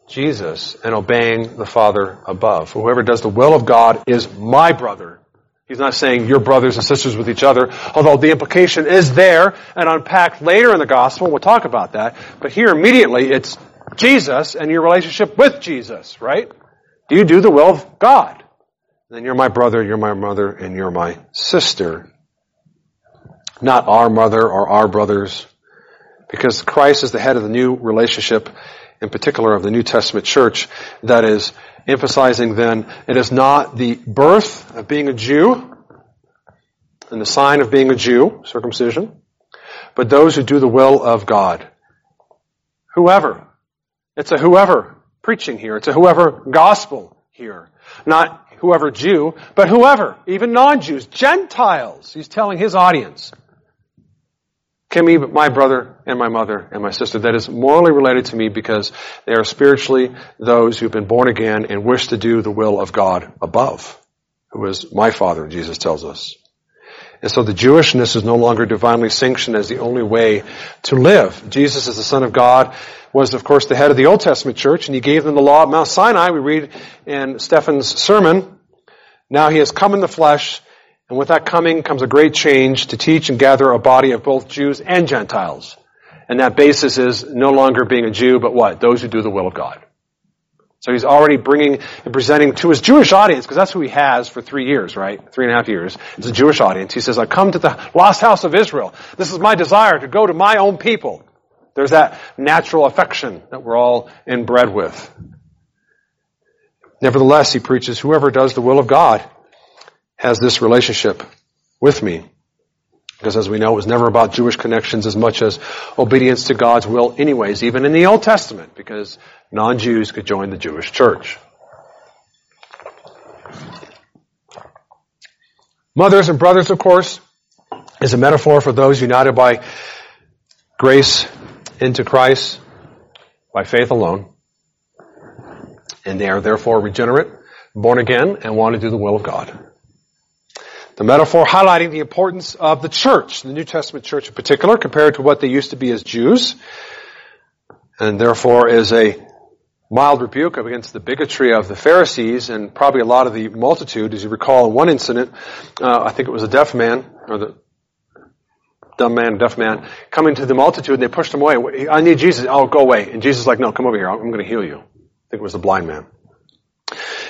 Jesus 0.08 0.76
and 0.84 0.94
obeying 0.94 1.58
the 1.58 1.66
Father 1.66 2.20
above. 2.26 2.72
Whoever 2.72 3.04
does 3.04 3.22
the 3.22 3.30
will 3.30 3.54
of 3.54 3.66
God 3.66 4.04
is 4.08 4.32
my 4.34 4.72
brother. 4.72 5.20
He's 5.68 5.80
not 5.80 5.94
saying 5.94 6.28
you're 6.28 6.40
brothers 6.40 6.78
and 6.78 6.86
sisters 6.86 7.18
with 7.18 7.30
each 7.30 7.44
other, 7.44 7.70
although 7.94 8.16
the 8.16 8.32
implication 8.32 8.88
is 8.88 9.14
there 9.14 9.54
and 9.76 9.90
unpacked 9.90 10.42
later 10.42 10.72
in 10.72 10.80
the 10.80 10.86
gospel. 10.86 11.30
We'll 11.30 11.40
talk 11.40 11.66
about 11.66 11.94
that. 11.94 12.16
But 12.40 12.54
here 12.54 12.70
immediately 12.70 13.32
it's 13.32 13.58
Jesus 13.96 14.56
and 14.56 14.72
your 14.72 14.82
relationship 14.82 15.38
with 15.38 15.60
Jesus, 15.60 16.22
right? 16.22 16.50
Do 17.10 17.16
you 17.18 17.26
do 17.26 17.42
the 17.42 17.52
will 17.52 17.70
of 17.70 18.00
God? 18.00 18.44
Then 19.10 19.24
you're 19.24 19.36
my 19.36 19.48
brother, 19.48 19.82
you're 19.82 19.96
my 19.96 20.14
mother, 20.14 20.52
and 20.52 20.76
you're 20.76 20.92
my 20.92 21.18
sister. 21.32 22.12
Not 23.62 23.88
our 23.88 24.10
mother 24.10 24.42
or 24.42 24.68
our 24.68 24.88
brothers. 24.90 25.48
Because 26.30 26.62
Christ 26.62 27.04
is 27.04 27.12
the 27.12 27.20
head 27.20 27.38
of 27.38 27.44
the 27.44 27.50
new 27.50 27.76
relationship 27.76 28.50
in 29.02 29.10
particular 29.10 29.54
of 29.54 29.64
the 29.64 29.72
New 29.72 29.84
Testament 29.84 30.26
church, 30.26 30.68
that 31.04 31.24
is 31.24 31.54
emphasizing 31.88 32.56
then 32.56 32.86
it 33.08 33.16
is 33.16 33.32
not 33.32 33.78
the 33.78 33.96
birth 33.96 34.76
of 34.76 34.90
being 34.90 35.08
a 35.08 35.14
Jew 35.14 35.78
and 37.10 37.22
the 37.22 37.26
sign 37.26 37.62
of 37.62 37.72
being 37.72 37.90
a 37.90 37.96
Jew, 37.96 38.44
circumcision, 38.46 39.22
but 39.96 40.10
those 40.10 40.36
who 40.36 40.44
do 40.44 40.60
the 40.60 40.68
will 40.68 41.02
of 41.02 41.26
God. 41.26 41.66
Whoever. 42.96 43.48
It's 44.18 44.32
a 44.32 44.38
whoever 44.38 44.98
preaching 45.22 45.58
here. 45.58 45.78
It's 45.78 45.88
a 45.88 45.94
whoever 45.94 46.32
gospel 46.32 47.16
here. 47.32 47.70
Not 48.06 48.47
whoever 48.58 48.92
Jew, 48.92 49.36
but 49.56 49.70
whoever, 49.70 50.18
even 50.28 50.52
non-Jews, 50.52 51.08
Gentiles. 51.08 52.14
He's 52.14 52.28
telling 52.28 52.58
his 52.58 52.76
audience 52.76 53.32
can 54.90 55.06
be 55.06 55.18
my 55.18 55.50
brother 55.50 55.96
and 56.06 56.18
my 56.18 56.30
mother 56.30 56.68
and 56.72 56.82
my 56.82 56.92
sister 56.92 57.20
that 57.20 57.36
is 57.36 57.50
morally 57.50 57.92
related 57.92 58.26
to 58.26 58.36
me 58.36 58.50
because 58.50 58.92
they 59.26 59.34
are 59.34 59.44
spiritually 59.44 60.16
those 60.40 60.80
who've 60.80 60.92
been 60.92 61.08
born 61.08 61.28
again 61.28 61.66
and 61.70 61.84
wish 61.84 62.08
to 62.08 62.18
do 62.18 62.42
the 62.42 62.52
will 62.52 62.80
of 62.80 62.92
God 62.94 63.32
above, 63.42 64.00
who 64.52 64.66
is 64.66 64.92
my 64.94 65.12
father, 65.12 65.48
Jesus 65.48 65.78
tells 65.78 66.06
us. 66.06 66.36
And 67.22 67.32
so 67.32 67.44
the 67.44 67.54
Jewishness 67.54 68.16
is 68.16 68.24
no 68.24 68.36
longer 68.36 68.66
divinely 68.66 69.10
sanctioned 69.10 69.56
as 69.56 69.70
the 69.70 69.80
only 69.80 70.04
way 70.04 70.44
to 70.84 70.96
live. 70.96 71.44
Jesus 71.50 71.88
as 71.88 71.98
the 71.98 72.04
Son 72.04 72.24
of 72.24 72.34
God, 72.34 72.76
was 73.14 73.34
of 73.34 73.44
course 73.44 73.66
the 73.66 73.76
head 73.76 73.90
of 73.90 73.98
the 73.98 74.06
Old 74.06 74.20
Testament 74.20 74.58
church, 74.58 74.88
and 74.88 74.96
he 74.96 75.02
gave 75.02 75.24
them 75.24 75.34
the 75.34 75.42
law 75.42 75.64
of 75.64 75.70
Mount 75.70 75.88
Sinai. 75.88 76.30
We 76.30 76.40
read 76.40 76.70
in 77.06 77.40
Stephen's 77.40 77.88
sermon, 77.88 78.60
now 79.30 79.50
he 79.50 79.58
has 79.58 79.72
come 79.72 79.94
in 79.94 80.02
the 80.02 80.08
flesh 80.08 80.62
and 81.10 81.18
with 81.18 81.30
that 81.30 81.46
coming 81.46 81.84
comes 81.84 82.02
a 82.02 82.08
great 82.08 82.34
change 82.34 82.88
to 82.88 82.98
teach 82.98 83.30
and 83.30 83.40
gather 83.40 83.72
a 83.72 83.80
body 83.80 84.12
of 84.12 84.24
both 84.24 84.50
Jews 84.50 84.82
and 84.82 85.08
Gentiles. 85.08 85.78
And 86.28 86.42
that 86.42 86.58
basis 86.58 86.98
is 86.98 87.24
no 87.24 87.52
longer 87.52 87.86
being 87.86 88.04
a 88.04 88.12
Jew, 88.12 88.40
but 88.40 88.54
what? 88.54 88.82
Those 88.82 89.02
who 89.02 89.08
do 89.08 89.22
the 89.22 89.30
will 89.30 89.48
of 89.48 89.54
God. 89.54 89.82
So 90.80 90.92
he's 90.92 91.06
already 91.06 91.38
bringing 91.38 91.80
and 92.06 92.14
presenting 92.14 92.54
to 92.56 92.70
his 92.70 92.82
Jewish 92.82 93.12
audience, 93.12 93.46
because 93.46 93.58
that's 93.58 93.72
who 93.72 93.82
he 93.82 93.90
has 93.90 94.30
for 94.30 94.42
three 94.42 94.68
years, 94.68 94.96
right? 94.96 95.20
Three 95.34 95.46
and 95.46 95.54
a 95.54 95.58
half 95.58 95.68
years. 95.68 95.98
It's 96.18 96.28
a 96.28 96.32
Jewish 96.32 96.62
audience. 96.62 96.94
He 96.94 97.02
says, 97.02 97.18
I 97.18 97.26
come 97.26 97.52
to 97.52 97.60
the 97.60 97.90
lost 97.96 98.22
house 98.22 98.44
of 98.44 98.54
Israel. 98.54 98.94
This 99.18 99.32
is 99.32 99.40
my 99.40 99.56
desire 99.56 99.98
to 100.00 100.08
go 100.08 100.28
to 100.28 100.34
my 100.34 100.58
own 100.58 100.78
people. 100.78 101.24
There's 101.74 101.92
that 101.92 102.20
natural 102.38 102.86
affection 102.86 103.42
that 103.52 103.64
we're 103.64 103.78
all 103.78 104.10
inbred 104.28 104.74
with. 104.74 105.14
Nevertheless, 107.02 107.54
he 107.54 107.60
preaches, 107.60 108.00
whoever 108.00 108.32
does 108.32 108.54
the 108.54 108.62
will 108.62 108.80
of 108.80 108.88
God 108.88 109.24
has 110.16 110.40
this 110.40 110.62
relationship 110.62 111.24
with 111.80 112.02
me. 112.02 112.26
Because 113.18 113.36
as 113.36 113.50
we 113.50 113.58
know, 113.58 113.74
it 113.74 113.76
was 113.76 113.88
never 113.88 114.08
about 114.08 114.34
Jewish 114.34 114.56
connections 114.56 115.08
as 115.08 115.16
much 115.16 115.42
as 115.42 115.60
obedience 115.98 116.46
to 116.46 116.54
God's 116.54 116.86
will 116.86 117.16
anyways, 117.18 117.64
even 117.64 117.86
in 117.86 117.92
the 117.92 118.06
Old 118.06 118.22
Testament, 118.22 118.76
because 118.76 119.18
non-Jews 119.52 120.12
could 120.12 120.26
join 120.26 120.52
the 120.52 120.58
Jewish 120.58 120.92
church. 120.92 121.38
Mothers 125.96 126.30
and 126.30 126.38
brothers, 126.38 126.70
of 126.70 126.78
course, 126.78 127.20
is 128.02 128.14
a 128.14 128.18
metaphor 128.18 128.62
for 128.62 128.72
those 128.72 129.02
united 129.02 129.34
by 129.34 129.64
grace 130.78 131.28
into 131.80 132.04
Christ 132.04 132.60
by 133.52 133.64
faith 133.64 133.90
alone. 133.90 134.30
And 136.06 136.22
they 136.22 136.30
are 136.30 136.40
therefore 136.40 136.80
regenerate, 136.80 137.28
born 137.74 137.98
again, 137.98 138.38
and 138.44 138.56
want 138.56 138.76
to 138.76 138.80
do 138.80 138.92
the 138.92 138.98
will 138.98 139.16
of 139.16 139.24
God. 139.24 139.68
The 140.98 141.04
metaphor 141.04 141.46
highlighting 141.46 141.92
the 141.92 142.00
importance 142.00 142.56
of 142.56 142.82
the 142.82 142.90
church, 142.90 143.44
the 143.44 143.54
New 143.54 143.66
Testament 143.66 144.04
church 144.04 144.30
in 144.30 144.34
particular, 144.34 144.78
compared 144.78 145.14
to 145.16 145.22
what 145.22 145.40
they 145.40 145.48
used 145.48 145.70
to 145.70 145.76
be 145.76 145.92
as 145.92 146.02
Jews, 146.02 146.56
and 148.00 148.20
therefore 148.20 148.68
is 148.68 148.92
a 148.92 149.16
mild 149.92 150.24
rebuke 150.24 150.58
against 150.58 150.94
the 150.94 151.00
bigotry 151.00 151.54
of 151.54 151.68
the 151.68 151.76
Pharisees 151.76 152.50
and 152.50 152.74
probably 152.74 153.02
a 153.02 153.06
lot 153.06 153.28
of 153.28 153.36
the 153.36 153.48
multitude. 153.48 154.16
As 154.16 154.24
you 154.24 154.30
recall, 154.30 154.70
in 154.70 154.74
one 154.74 154.90
incident, 154.90 155.32
uh, 155.80 156.02
I 156.04 156.12
think 156.12 156.30
it 156.30 156.32
was 156.32 156.42
a 156.42 156.48
deaf 156.48 156.74
man, 156.74 157.06
or 157.28 157.38
the 157.38 157.56
dumb 158.98 159.14
man, 159.14 159.38
deaf 159.38 159.56
man, 159.56 159.88
coming 160.10 160.34
to 160.34 160.48
the 160.48 160.56
multitude 160.56 160.96
and 160.96 161.04
they 161.04 161.08
pushed 161.08 161.32
him 161.32 161.42
away. 161.42 161.88
I 161.88 162.02
need 162.02 162.18
Jesus. 162.18 162.48
Oh, 162.50 162.66
go 162.66 162.80
away. 162.80 163.12
And 163.12 163.22
Jesus 163.22 163.42
is 163.42 163.48
like, 163.48 163.60
no, 163.60 163.72
come 163.72 163.86
over 163.86 163.96
here. 163.96 164.10
I'm 164.10 164.32
going 164.32 164.44
to 164.44 164.50
heal 164.50 164.64
you. 164.64 164.78
I 164.78 165.30
think 165.30 165.42
it 165.42 165.42
was 165.42 165.54
the 165.54 165.60
blind 165.60 165.86
man 165.86 166.08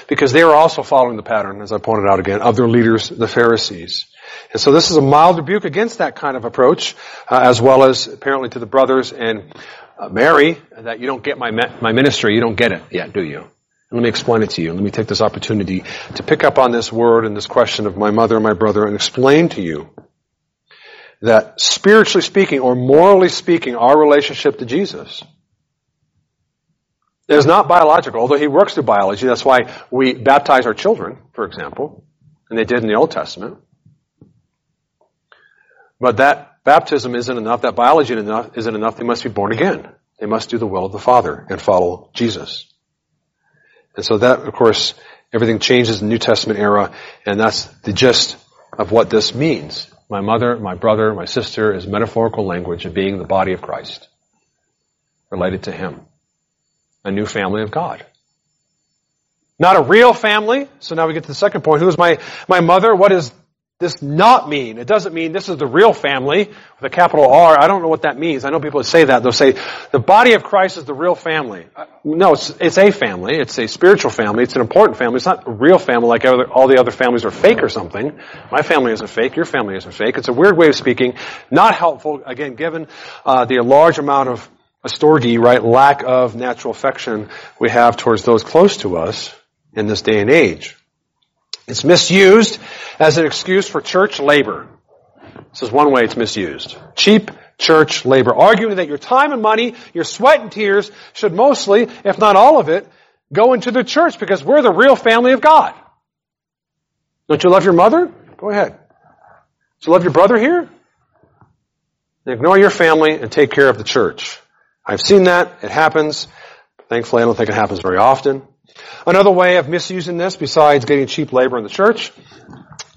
because 0.07 0.31
they 0.31 0.43
were 0.43 0.53
also 0.53 0.83
following 0.83 1.17
the 1.17 1.23
pattern, 1.23 1.61
as 1.61 1.71
I 1.71 1.77
pointed 1.77 2.09
out 2.09 2.19
again, 2.19 2.41
of 2.41 2.55
their 2.55 2.67
leaders, 2.67 3.09
the 3.09 3.27
Pharisees. 3.27 4.05
And 4.51 4.61
so 4.61 4.71
this 4.71 4.91
is 4.91 4.97
a 4.97 5.01
mild 5.01 5.37
rebuke 5.37 5.65
against 5.65 5.97
that 5.99 6.15
kind 6.15 6.37
of 6.37 6.45
approach, 6.45 6.95
uh, 7.29 7.39
as 7.43 7.61
well 7.61 7.83
as 7.83 8.07
apparently 8.07 8.49
to 8.49 8.59
the 8.59 8.65
brothers 8.65 9.11
and 9.11 9.53
uh, 9.99 10.09
Mary, 10.09 10.57
that 10.77 10.99
you 10.99 11.07
don't 11.07 11.23
get 11.23 11.37
my, 11.37 11.51
my 11.51 11.91
ministry, 11.91 12.35
you 12.35 12.41
don't 12.41 12.55
get 12.55 12.71
it 12.71 12.83
yet, 12.91 13.13
do 13.13 13.23
you? 13.23 13.45
Let 13.91 14.03
me 14.03 14.09
explain 14.09 14.43
it 14.43 14.51
to 14.51 14.61
you. 14.61 14.73
Let 14.73 14.83
me 14.83 14.91
take 14.91 15.07
this 15.07 15.21
opportunity 15.21 15.83
to 16.15 16.23
pick 16.23 16.43
up 16.43 16.57
on 16.57 16.71
this 16.71 16.91
word 16.91 17.25
and 17.25 17.35
this 17.35 17.47
question 17.47 17.87
of 17.87 17.97
my 17.97 18.11
mother 18.11 18.35
and 18.35 18.43
my 18.43 18.53
brother 18.53 18.85
and 18.85 18.95
explain 18.95 19.49
to 19.49 19.61
you 19.61 19.89
that 21.21 21.59
spiritually 21.59 22.21
speaking 22.21 22.59
or 22.59 22.75
morally 22.75 23.29
speaking, 23.29 23.75
our 23.75 23.97
relationship 23.97 24.59
to 24.59 24.65
Jesus 24.65 25.23
is 27.27 27.45
not 27.45 27.67
biological, 27.67 28.21
although 28.21 28.37
he 28.37 28.47
works 28.47 28.73
through 28.73 28.83
biology. 28.83 29.27
That's 29.27 29.43
why 29.43 29.73
we 29.91 30.13
baptize 30.13 30.65
our 30.65 30.73
children, 30.73 31.17
for 31.33 31.45
example, 31.45 32.05
and 32.49 32.57
they 32.57 32.63
did 32.63 32.81
in 32.81 32.87
the 32.87 32.95
Old 32.95 33.11
Testament. 33.11 33.57
But 35.99 36.17
that 36.17 36.63
baptism 36.63 37.15
isn't 37.15 37.37
enough, 37.37 37.61
that 37.61 37.75
biology 37.75 38.13
isn't 38.13 38.75
enough, 38.75 38.97
they 38.97 39.03
must 39.03 39.23
be 39.23 39.29
born 39.29 39.51
again. 39.51 39.89
They 40.19 40.25
must 40.25 40.49
do 40.49 40.57
the 40.57 40.65
will 40.65 40.85
of 40.85 40.91
the 40.91 40.99
Father 40.99 41.45
and 41.49 41.61
follow 41.61 42.09
Jesus. 42.13 42.65
And 43.95 44.05
so 44.05 44.17
that, 44.19 44.39
of 44.39 44.53
course, 44.53 44.93
everything 45.33 45.59
changes 45.59 46.01
in 46.01 46.07
the 46.07 46.13
New 46.13 46.19
Testament 46.19 46.59
era, 46.59 46.93
and 47.25 47.39
that's 47.39 47.65
the 47.81 47.93
gist 47.93 48.37
of 48.77 48.91
what 48.91 49.09
this 49.09 49.35
means. 49.35 49.91
My 50.09 50.21
mother, 50.21 50.57
my 50.57 50.75
brother, 50.75 51.13
my 51.13 51.25
sister 51.25 51.73
is 51.73 51.85
metaphorical 51.85 52.45
language 52.45 52.85
of 52.85 52.93
being 52.93 53.17
the 53.17 53.25
body 53.25 53.53
of 53.53 53.61
Christ, 53.61 54.07
related 55.29 55.63
to 55.63 55.71
Him 55.71 56.01
a 57.07 57.11
new 57.11 57.25
family 57.25 57.63
of 57.63 57.71
God. 57.71 58.05
Not 59.57 59.75
a 59.75 59.81
real 59.81 60.13
family. 60.13 60.67
So 60.79 60.93
now 60.93 61.07
we 61.07 61.13
get 61.13 61.23
to 61.23 61.29
the 61.29 61.35
second 61.35 61.63
point. 61.63 61.81
Who 61.81 61.87
is 61.87 61.97
my, 61.97 62.19
my 62.47 62.59
mother? 62.59 62.93
What 62.93 63.09
does 63.09 63.33
this 63.79 64.01
not 64.01 64.49
mean? 64.49 64.77
It 64.77 64.87
doesn't 64.87 65.13
mean 65.13 65.31
this 65.31 65.49
is 65.49 65.57
the 65.57 65.65
real 65.65 65.93
family 65.93 66.47
with 66.47 66.81
a 66.81 66.89
capital 66.89 67.31
R. 67.31 67.59
I 67.59 67.67
don't 67.67 67.81
know 67.81 67.87
what 67.87 68.01
that 68.01 68.19
means. 68.19 68.43
I 68.43 68.49
know 68.49 68.59
people 68.59 68.83
say 68.83 69.05
that. 69.05 69.23
They'll 69.23 69.31
say 69.31 69.55
the 69.91 69.99
body 69.99 70.33
of 70.33 70.43
Christ 70.43 70.77
is 70.77 70.85
the 70.85 70.93
real 70.93 71.15
family. 71.15 71.65
Uh, 71.75 71.85
no, 72.03 72.33
it's, 72.33 72.49
it's 72.59 72.77
a 72.77 72.91
family. 72.91 73.37
It's 73.39 73.57
a 73.57 73.67
spiritual 73.67 74.11
family. 74.11 74.43
It's 74.43 74.55
an 74.55 74.61
important 74.61 74.97
family. 74.97 75.17
It's 75.17 75.25
not 75.25 75.47
a 75.47 75.51
real 75.51 75.79
family 75.79 76.07
like 76.07 76.25
all 76.25 76.67
the 76.67 76.79
other 76.79 76.91
families 76.91 77.23
are 77.23 77.31
fake 77.31 77.63
or 77.63 77.69
something. 77.69 78.19
My 78.51 78.63
family 78.63 78.91
isn't 78.91 79.09
fake. 79.09 79.35
Your 79.35 79.45
family 79.45 79.77
isn't 79.77 79.93
fake. 79.93 80.17
It's 80.17 80.27
a 80.27 80.33
weird 80.33 80.57
way 80.57 80.67
of 80.67 80.75
speaking. 80.75 81.13
Not 81.49 81.73
helpful, 81.73 82.21
again, 82.25 82.55
given 82.55 82.87
uh, 83.25 83.45
the 83.45 83.61
large 83.61 83.97
amount 83.97 84.29
of 84.29 84.49
storge, 84.85 85.39
right, 85.39 85.63
lack 85.63 86.03
of 86.03 86.35
natural 86.35 86.71
affection 86.71 87.29
we 87.59 87.69
have 87.69 87.97
towards 87.97 88.23
those 88.23 88.43
close 88.43 88.77
to 88.77 88.97
us 88.97 89.33
in 89.73 89.87
this 89.87 90.01
day 90.01 90.19
and 90.19 90.29
age. 90.29 90.75
It's 91.67 91.83
misused 91.83 92.59
as 92.99 93.17
an 93.17 93.25
excuse 93.25 93.67
for 93.67 93.81
church 93.81 94.19
labor. 94.19 94.67
This 95.51 95.63
is 95.63 95.71
one 95.71 95.91
way 95.91 96.03
it's 96.03 96.15
misused. 96.15 96.77
Cheap 96.95 97.31
church 97.57 98.05
labor, 98.05 98.33
arguing 98.33 98.77
that 98.77 98.87
your 98.87 98.97
time 98.97 99.31
and 99.33 99.41
money, 99.41 99.75
your 99.93 100.03
sweat 100.03 100.41
and 100.41 100.51
tears 100.51 100.91
should 101.13 101.33
mostly, 101.33 101.87
if 102.05 102.17
not 102.19 102.35
all 102.35 102.59
of 102.59 102.69
it, 102.69 102.87
go 103.33 103.53
into 103.53 103.71
the 103.71 103.83
church 103.83 104.19
because 104.19 104.43
we're 104.43 104.61
the 104.61 104.71
real 104.71 104.95
family 104.95 105.33
of 105.33 105.41
God. 105.41 105.73
Don't 107.27 107.43
you 107.43 107.49
love 107.49 107.65
your 107.65 107.73
mother? 107.73 108.11
Go 108.37 108.49
ahead. 108.49 108.79
Do 109.81 109.87
you 109.87 109.93
love 109.93 110.03
your 110.03 110.13
brother 110.13 110.37
here? 110.37 110.69
Ignore 112.25 112.59
your 112.59 112.69
family 112.69 113.15
and 113.15 113.31
take 113.31 113.51
care 113.51 113.69
of 113.69 113.77
the 113.77 113.83
church. 113.83 114.39
I've 114.87 115.01
seen 115.01 115.25
that. 115.25 115.59
It 115.63 115.69
happens. 115.69 116.29
Thankfully, 116.87 117.21
I 117.21 117.25
don't 117.25 117.35
think 117.35 117.49
it 117.49 117.55
happens 117.55 117.81
very 117.81 117.97
often. 117.97 118.41
Another 119.05 119.31
way 119.31 119.57
of 119.57 119.67
misusing 119.67 120.17
this, 120.17 120.37
besides 120.37 120.85
getting 120.85 121.07
cheap 121.07 121.33
labor 121.33 121.57
in 121.57 121.63
the 121.63 121.69
church, 121.69 122.13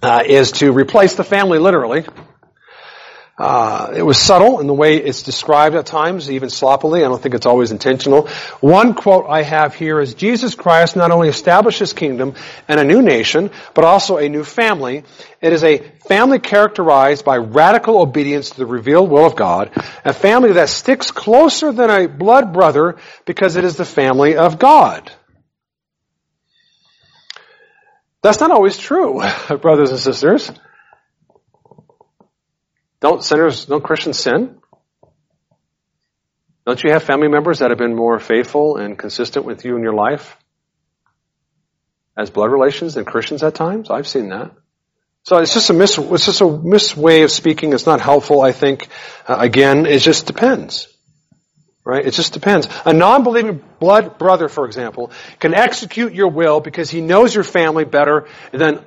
uh, 0.00 0.22
is 0.24 0.52
to 0.52 0.70
replace 0.70 1.16
the 1.16 1.24
family 1.24 1.58
literally. 1.58 2.04
Uh, 3.40 3.94
it 3.96 4.02
was 4.02 4.18
subtle 4.18 4.60
in 4.60 4.66
the 4.66 4.74
way 4.74 4.96
it's 4.96 5.22
described 5.22 5.74
at 5.74 5.86
times, 5.86 6.30
even 6.30 6.50
sloppily. 6.50 7.02
I 7.02 7.08
don't 7.08 7.22
think 7.22 7.34
it's 7.34 7.46
always 7.46 7.70
intentional. 7.70 8.28
One 8.60 8.92
quote 8.92 9.24
I 9.30 9.42
have 9.42 9.74
here 9.74 9.98
is 9.98 10.12
Jesus 10.12 10.54
Christ 10.54 10.94
not 10.94 11.10
only 11.10 11.30
established 11.30 11.78
his 11.78 11.94
kingdom 11.94 12.34
and 12.68 12.78
a 12.78 12.84
new 12.84 13.00
nation, 13.00 13.50
but 13.72 13.84
also 13.84 14.18
a 14.18 14.28
new 14.28 14.44
family. 14.44 15.04
It 15.40 15.54
is 15.54 15.64
a 15.64 15.78
family 16.06 16.38
characterized 16.38 17.24
by 17.24 17.38
radical 17.38 18.02
obedience 18.02 18.50
to 18.50 18.58
the 18.58 18.66
revealed 18.66 19.08
will 19.08 19.24
of 19.24 19.36
God, 19.36 19.70
a 20.04 20.12
family 20.12 20.52
that 20.52 20.68
sticks 20.68 21.10
closer 21.10 21.72
than 21.72 21.88
a 21.88 22.08
blood 22.08 22.52
brother 22.52 22.96
because 23.24 23.56
it 23.56 23.64
is 23.64 23.74
the 23.74 23.86
family 23.86 24.36
of 24.36 24.58
God. 24.58 25.10
That's 28.20 28.40
not 28.40 28.50
always 28.50 28.76
true, 28.76 29.22
brothers 29.62 29.92
and 29.92 29.98
sisters. 29.98 30.52
Don't 33.00 33.24
sinners, 33.24 33.64
don't 33.64 33.82
Christians 33.82 34.18
sin? 34.18 34.60
Don't 36.66 36.82
you 36.84 36.92
have 36.92 37.02
family 37.02 37.28
members 37.28 37.60
that 37.60 37.70
have 37.70 37.78
been 37.78 37.96
more 37.96 38.20
faithful 38.20 38.76
and 38.76 38.98
consistent 38.98 39.46
with 39.46 39.64
you 39.64 39.76
in 39.76 39.82
your 39.82 39.94
life 39.94 40.36
as 42.16 42.30
blood 42.30 42.52
relations 42.52 42.94
than 42.94 43.04
Christians 43.06 43.42
at 43.42 43.54
times? 43.54 43.90
I've 43.90 44.06
seen 44.06 44.28
that. 44.28 44.52
So 45.22 45.38
it's 45.38 45.54
just 45.54 45.70
a 45.70 45.72
mis, 45.72 45.98
it's 45.98 46.26
just 46.26 46.40
a 46.40 46.48
mis 46.48 46.96
way 46.96 47.22
of 47.22 47.30
speaking. 47.30 47.72
It's 47.72 47.86
not 47.86 48.00
helpful, 48.00 48.42
I 48.42 48.52
think. 48.52 48.88
Uh, 49.26 49.36
again, 49.38 49.86
it 49.86 50.00
just 50.00 50.26
depends. 50.26 50.86
Right? 51.84 52.06
It 52.06 52.12
just 52.12 52.34
depends. 52.34 52.68
A 52.84 52.92
non-believing 52.92 53.62
blood 53.78 54.18
brother, 54.18 54.48
for 54.48 54.66
example, 54.66 55.10
can 55.38 55.54
execute 55.54 56.12
your 56.12 56.28
will 56.28 56.60
because 56.60 56.90
he 56.90 57.00
knows 57.00 57.34
your 57.34 57.44
family 57.44 57.84
better 57.84 58.28
than 58.52 58.84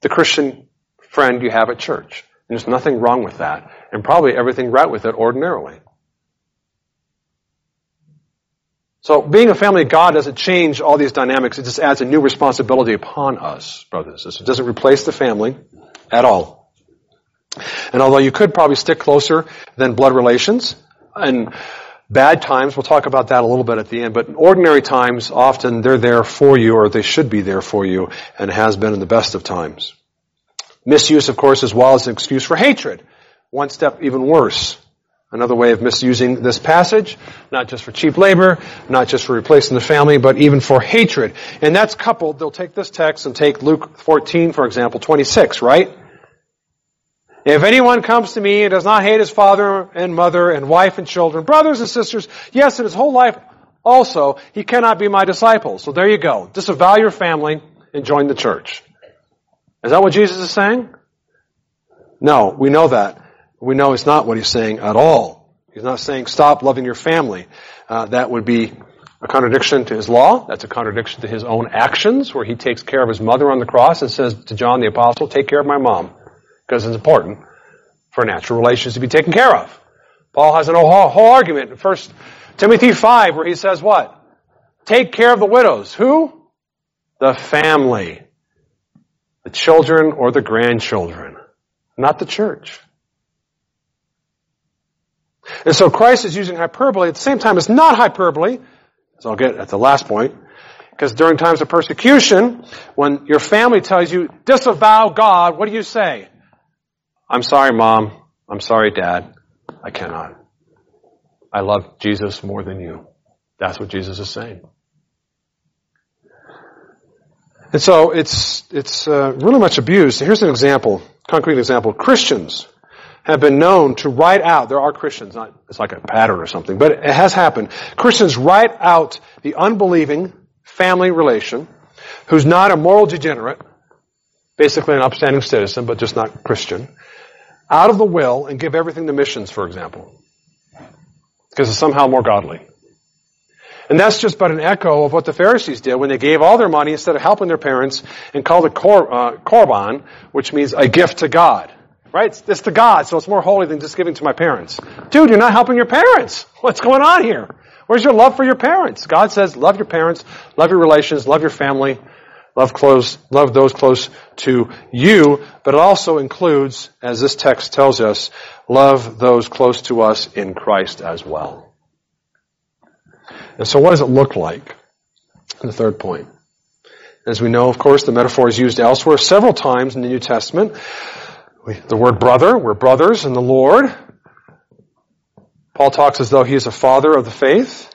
the 0.00 0.08
Christian 0.08 0.68
friend 1.10 1.42
you 1.42 1.50
have 1.50 1.70
at 1.70 1.78
church. 1.78 2.24
There's 2.48 2.66
nothing 2.66 3.00
wrong 3.00 3.24
with 3.24 3.38
that. 3.38 3.70
And 3.92 4.04
probably 4.04 4.36
everything 4.36 4.70
right 4.70 4.90
with 4.90 5.04
it 5.04 5.14
ordinarily. 5.14 5.80
So 9.00 9.20
being 9.20 9.50
a 9.50 9.54
family 9.54 9.82
of 9.82 9.90
God 9.90 10.14
doesn't 10.14 10.36
change 10.36 10.80
all 10.80 10.96
these 10.96 11.12
dynamics. 11.12 11.58
It 11.58 11.64
just 11.64 11.78
adds 11.78 12.00
a 12.00 12.06
new 12.06 12.20
responsibility 12.20 12.94
upon 12.94 13.38
us, 13.38 13.84
brothers. 13.90 14.12
and 14.12 14.20
sisters. 14.20 14.40
It 14.40 14.46
doesn't 14.46 14.66
replace 14.66 15.04
the 15.04 15.12
family 15.12 15.56
at 16.10 16.24
all. 16.24 16.72
And 17.92 18.02
although 18.02 18.18
you 18.18 18.32
could 18.32 18.54
probably 18.54 18.76
stick 18.76 18.98
closer 18.98 19.44
than 19.76 19.94
blood 19.94 20.14
relations, 20.14 20.74
and 21.14 21.54
bad 22.10 22.42
times, 22.42 22.76
we'll 22.76 22.82
talk 22.82 23.06
about 23.06 23.28
that 23.28 23.44
a 23.44 23.46
little 23.46 23.64
bit 23.64 23.78
at 23.78 23.88
the 23.88 24.02
end, 24.02 24.14
but 24.14 24.28
in 24.28 24.34
ordinary 24.34 24.82
times, 24.82 25.30
often 25.30 25.82
they're 25.82 25.98
there 25.98 26.24
for 26.24 26.58
you, 26.58 26.74
or 26.74 26.88
they 26.88 27.02
should 27.02 27.30
be 27.30 27.42
there 27.42 27.62
for 27.62 27.84
you, 27.84 28.10
and 28.38 28.50
has 28.50 28.76
been 28.76 28.92
in 28.92 29.00
the 29.00 29.06
best 29.06 29.34
of 29.34 29.44
times. 29.44 29.94
Misuse, 30.84 31.28
of 31.28 31.36
course, 31.36 31.62
as 31.62 31.72
well 31.74 31.94
as 31.94 32.06
an 32.06 32.12
excuse 32.12 32.44
for 32.44 32.56
hatred. 32.56 33.02
One 33.50 33.70
step 33.70 34.02
even 34.02 34.26
worse. 34.26 34.78
Another 35.32 35.56
way 35.56 35.72
of 35.72 35.82
misusing 35.82 36.42
this 36.42 36.60
passage, 36.60 37.18
not 37.50 37.66
just 37.66 37.82
for 37.82 37.90
cheap 37.90 38.16
labor, 38.16 38.58
not 38.88 39.08
just 39.08 39.24
for 39.24 39.32
replacing 39.32 39.74
the 39.74 39.80
family, 39.80 40.16
but 40.16 40.38
even 40.38 40.60
for 40.60 40.80
hatred. 40.80 41.34
And 41.60 41.74
that's 41.74 41.96
coupled, 41.96 42.38
they'll 42.38 42.52
take 42.52 42.72
this 42.72 42.88
text 42.88 43.26
and 43.26 43.34
take 43.34 43.60
Luke 43.60 43.98
14, 43.98 44.52
for 44.52 44.64
example, 44.64 45.00
26, 45.00 45.60
right? 45.60 45.90
If 47.44 47.64
anyone 47.64 48.02
comes 48.02 48.34
to 48.34 48.40
me 48.40 48.62
and 48.62 48.70
does 48.70 48.84
not 48.84 49.02
hate 49.02 49.18
his 49.18 49.28
father 49.28 49.88
and 49.92 50.14
mother 50.14 50.52
and 50.52 50.68
wife 50.68 50.98
and 50.98 51.06
children, 51.06 51.44
brothers 51.44 51.80
and 51.80 51.88
sisters, 51.88 52.28
yes, 52.52 52.78
in 52.78 52.84
his 52.84 52.94
whole 52.94 53.12
life 53.12 53.36
also, 53.84 54.38
he 54.52 54.62
cannot 54.62 55.00
be 55.00 55.08
my 55.08 55.24
disciple. 55.24 55.80
So 55.80 55.90
there 55.90 56.08
you 56.08 56.18
go. 56.18 56.48
Disavow 56.52 56.98
your 56.98 57.10
family 57.10 57.60
and 57.92 58.04
join 58.04 58.28
the 58.28 58.36
church. 58.36 58.83
Is 59.84 59.90
that 59.90 60.02
what 60.02 60.14
Jesus 60.14 60.38
is 60.38 60.50
saying? 60.50 60.88
No, 62.20 62.48
we 62.48 62.70
know 62.70 62.88
that. 62.88 63.20
We 63.60 63.74
know 63.74 63.92
it's 63.92 64.06
not 64.06 64.26
what 64.26 64.38
he's 64.38 64.48
saying 64.48 64.78
at 64.78 64.96
all. 64.96 65.54
He's 65.74 65.82
not 65.82 66.00
saying 66.00 66.26
stop 66.26 66.62
loving 66.62 66.86
your 66.86 66.94
family. 66.94 67.46
Uh, 67.88 68.06
that 68.06 68.30
would 68.30 68.46
be 68.46 68.72
a 69.20 69.28
contradiction 69.28 69.84
to 69.84 69.94
his 69.94 70.08
law. 70.08 70.46
That's 70.46 70.64
a 70.64 70.68
contradiction 70.68 71.20
to 71.20 71.28
his 71.28 71.44
own 71.44 71.68
actions, 71.70 72.34
where 72.34 72.46
he 72.46 72.54
takes 72.54 72.82
care 72.82 73.02
of 73.02 73.08
his 73.10 73.20
mother 73.20 73.50
on 73.50 73.58
the 73.58 73.66
cross 73.66 74.00
and 74.00 74.10
says 74.10 74.34
to 74.46 74.54
John 74.54 74.80
the 74.80 74.86
Apostle, 74.86 75.28
take 75.28 75.48
care 75.48 75.60
of 75.60 75.66
my 75.66 75.78
mom, 75.78 76.14
because 76.66 76.86
it's 76.86 76.96
important 76.96 77.40
for 78.10 78.24
natural 78.24 78.60
relations 78.60 78.94
to 78.94 79.00
be 79.00 79.08
taken 79.08 79.32
care 79.32 79.54
of. 79.54 79.80
Paul 80.32 80.54
has 80.56 80.68
a 80.68 80.72
whole, 80.72 81.08
whole 81.10 81.32
argument 81.32 81.70
in 81.70 81.76
1 81.76 81.96
Timothy 82.56 82.92
5 82.92 83.36
where 83.36 83.46
he 83.46 83.54
says 83.54 83.82
what? 83.82 84.18
Take 84.86 85.12
care 85.12 85.32
of 85.32 85.40
the 85.40 85.46
widows. 85.46 85.92
Who? 85.92 86.48
The 87.20 87.34
family 87.34 88.23
the 89.44 89.50
children 89.50 90.12
or 90.12 90.32
the 90.32 90.42
grandchildren, 90.42 91.36
not 91.96 92.18
the 92.18 92.26
church. 92.26 92.80
And 95.64 95.76
so 95.76 95.90
Christ 95.90 96.24
is 96.24 96.34
using 96.34 96.56
hyperbole 96.56 97.08
at 97.08 97.14
the 97.14 97.20
same 97.20 97.38
time. 97.38 97.58
It's 97.58 97.68
not 97.68 97.96
hyperbole, 97.96 98.58
as 99.18 99.26
I'll 99.26 99.36
get 99.36 99.56
at 99.56 99.68
the 99.68 99.78
last 99.78 100.08
point, 100.08 100.34
because 100.90 101.12
during 101.12 101.36
times 101.36 101.60
of 101.60 101.68
persecution, 101.68 102.64
when 102.94 103.26
your 103.26 103.38
family 103.38 103.82
tells 103.82 104.10
you, 104.10 104.28
disavow 104.46 105.10
God, 105.10 105.58
what 105.58 105.68
do 105.68 105.74
you 105.74 105.82
say? 105.82 106.28
I'm 107.28 107.42
sorry, 107.42 107.76
mom. 107.76 108.12
I'm 108.48 108.60
sorry, 108.60 108.90
dad. 108.90 109.34
I 109.82 109.90
cannot. 109.90 110.40
I 111.52 111.60
love 111.60 111.98
Jesus 111.98 112.42
more 112.42 112.62
than 112.62 112.80
you. 112.80 113.06
That's 113.58 113.78
what 113.78 113.88
Jesus 113.88 114.18
is 114.18 114.30
saying. 114.30 114.62
And 117.74 117.82
so 117.82 118.12
it's, 118.12 118.62
it's 118.70 119.08
uh, 119.08 119.32
really 119.32 119.58
much 119.58 119.78
abused. 119.78 120.20
Here's 120.20 120.44
an 120.44 120.48
example, 120.48 121.02
concrete 121.28 121.58
example. 121.58 121.92
Christians 121.92 122.68
have 123.24 123.40
been 123.40 123.58
known 123.58 123.96
to 123.96 124.10
write 124.10 124.42
out, 124.42 124.68
there 124.68 124.80
are 124.80 124.92
Christians, 124.92 125.34
not, 125.34 125.52
it's 125.68 125.80
like 125.80 125.90
a 125.90 125.98
pattern 125.98 126.38
or 126.38 126.46
something, 126.46 126.78
but 126.78 126.92
it 126.92 127.02
has 127.02 127.34
happened. 127.34 127.70
Christians 127.96 128.36
write 128.36 128.70
out 128.78 129.18
the 129.42 129.56
unbelieving 129.56 130.32
family 130.62 131.10
relation 131.10 131.66
who's 132.28 132.46
not 132.46 132.70
a 132.70 132.76
moral 132.76 133.06
degenerate, 133.06 133.60
basically 134.56 134.94
an 134.94 135.02
upstanding 135.02 135.42
citizen, 135.42 135.84
but 135.84 135.98
just 135.98 136.14
not 136.14 136.44
Christian, 136.44 136.86
out 137.68 137.90
of 137.90 137.98
the 137.98 138.04
will 138.04 138.46
and 138.46 138.60
give 138.60 138.76
everything 138.76 139.08
to 139.08 139.12
missions, 139.12 139.50
for 139.50 139.66
example. 139.66 140.14
Because 141.50 141.68
it's 141.68 141.78
somehow 141.78 142.06
more 142.06 142.22
godly. 142.22 142.60
And 143.90 144.00
that's 144.00 144.18
just 144.18 144.38
but 144.38 144.50
an 144.50 144.60
echo 144.60 145.04
of 145.04 145.12
what 145.12 145.24
the 145.24 145.32
Pharisees 145.32 145.80
did 145.80 145.94
when 145.96 146.08
they 146.08 146.18
gave 146.18 146.40
all 146.40 146.56
their 146.56 146.68
money 146.68 146.92
instead 146.92 147.16
of 147.16 147.22
helping 147.22 147.48
their 147.48 147.58
parents 147.58 148.02
and 148.32 148.44
called 148.44 148.64
it 148.64 148.74
kor, 148.74 149.12
uh, 149.12 149.36
korban, 149.38 150.02
which 150.32 150.52
means 150.52 150.72
a 150.72 150.88
gift 150.88 151.18
to 151.18 151.28
God. 151.28 151.72
Right? 152.12 152.26
It's, 152.26 152.42
it's 152.46 152.62
to 152.62 152.70
God, 152.70 153.06
so 153.06 153.16
it's 153.16 153.26
more 153.26 153.42
holy 153.42 153.66
than 153.66 153.80
just 153.80 153.96
giving 153.96 154.14
to 154.14 154.24
my 154.24 154.32
parents. 154.32 154.80
Dude, 155.10 155.30
you're 155.30 155.38
not 155.38 155.52
helping 155.52 155.76
your 155.76 155.86
parents. 155.86 156.46
What's 156.60 156.80
going 156.80 157.02
on 157.02 157.24
here? 157.24 157.48
Where's 157.86 158.04
your 158.04 158.14
love 158.14 158.36
for 158.36 158.44
your 158.44 158.54
parents? 158.54 159.06
God 159.06 159.32
says, 159.32 159.56
love 159.56 159.76
your 159.76 159.84
parents, 159.84 160.24
love 160.56 160.70
your 160.70 160.78
relations, 160.78 161.26
love 161.26 161.42
your 161.42 161.50
family, 161.50 161.98
love 162.56 162.72
close, 162.72 163.18
love 163.30 163.52
those 163.52 163.72
close 163.72 164.08
to 164.36 164.70
you, 164.92 165.44
but 165.64 165.74
it 165.74 165.80
also 165.80 166.18
includes, 166.18 166.88
as 167.02 167.20
this 167.20 167.36
text 167.36 167.74
tells 167.74 168.00
us, 168.00 168.30
love 168.68 169.18
those 169.18 169.48
close 169.48 169.82
to 169.82 170.00
us 170.00 170.32
in 170.32 170.54
Christ 170.54 171.02
as 171.02 171.26
well. 171.26 171.63
And 173.58 173.68
so 173.68 173.78
what 173.80 173.90
does 173.90 174.00
it 174.00 174.06
look 174.06 174.36
like? 174.36 174.74
The 175.60 175.72
third 175.72 175.98
point. 175.98 176.28
As 177.26 177.40
we 177.40 177.48
know, 177.48 177.68
of 177.68 177.78
course, 177.78 178.04
the 178.04 178.12
metaphor 178.12 178.48
is 178.48 178.58
used 178.58 178.80
elsewhere 178.80 179.16
several 179.16 179.54
times 179.54 179.96
in 179.96 180.02
the 180.02 180.08
New 180.08 180.18
Testament. 180.18 180.74
The 181.88 181.96
word 181.96 182.18
brother, 182.18 182.58
we're 182.58 182.74
brothers 182.74 183.24
in 183.24 183.32
the 183.32 183.40
Lord. 183.40 183.94
Paul 185.72 185.90
talks 185.90 186.20
as 186.20 186.28
though 186.28 186.44
he 186.44 186.54
is 186.54 186.66
a 186.66 186.70
father 186.70 187.12
of 187.16 187.24
the 187.24 187.30
faith. 187.30 187.90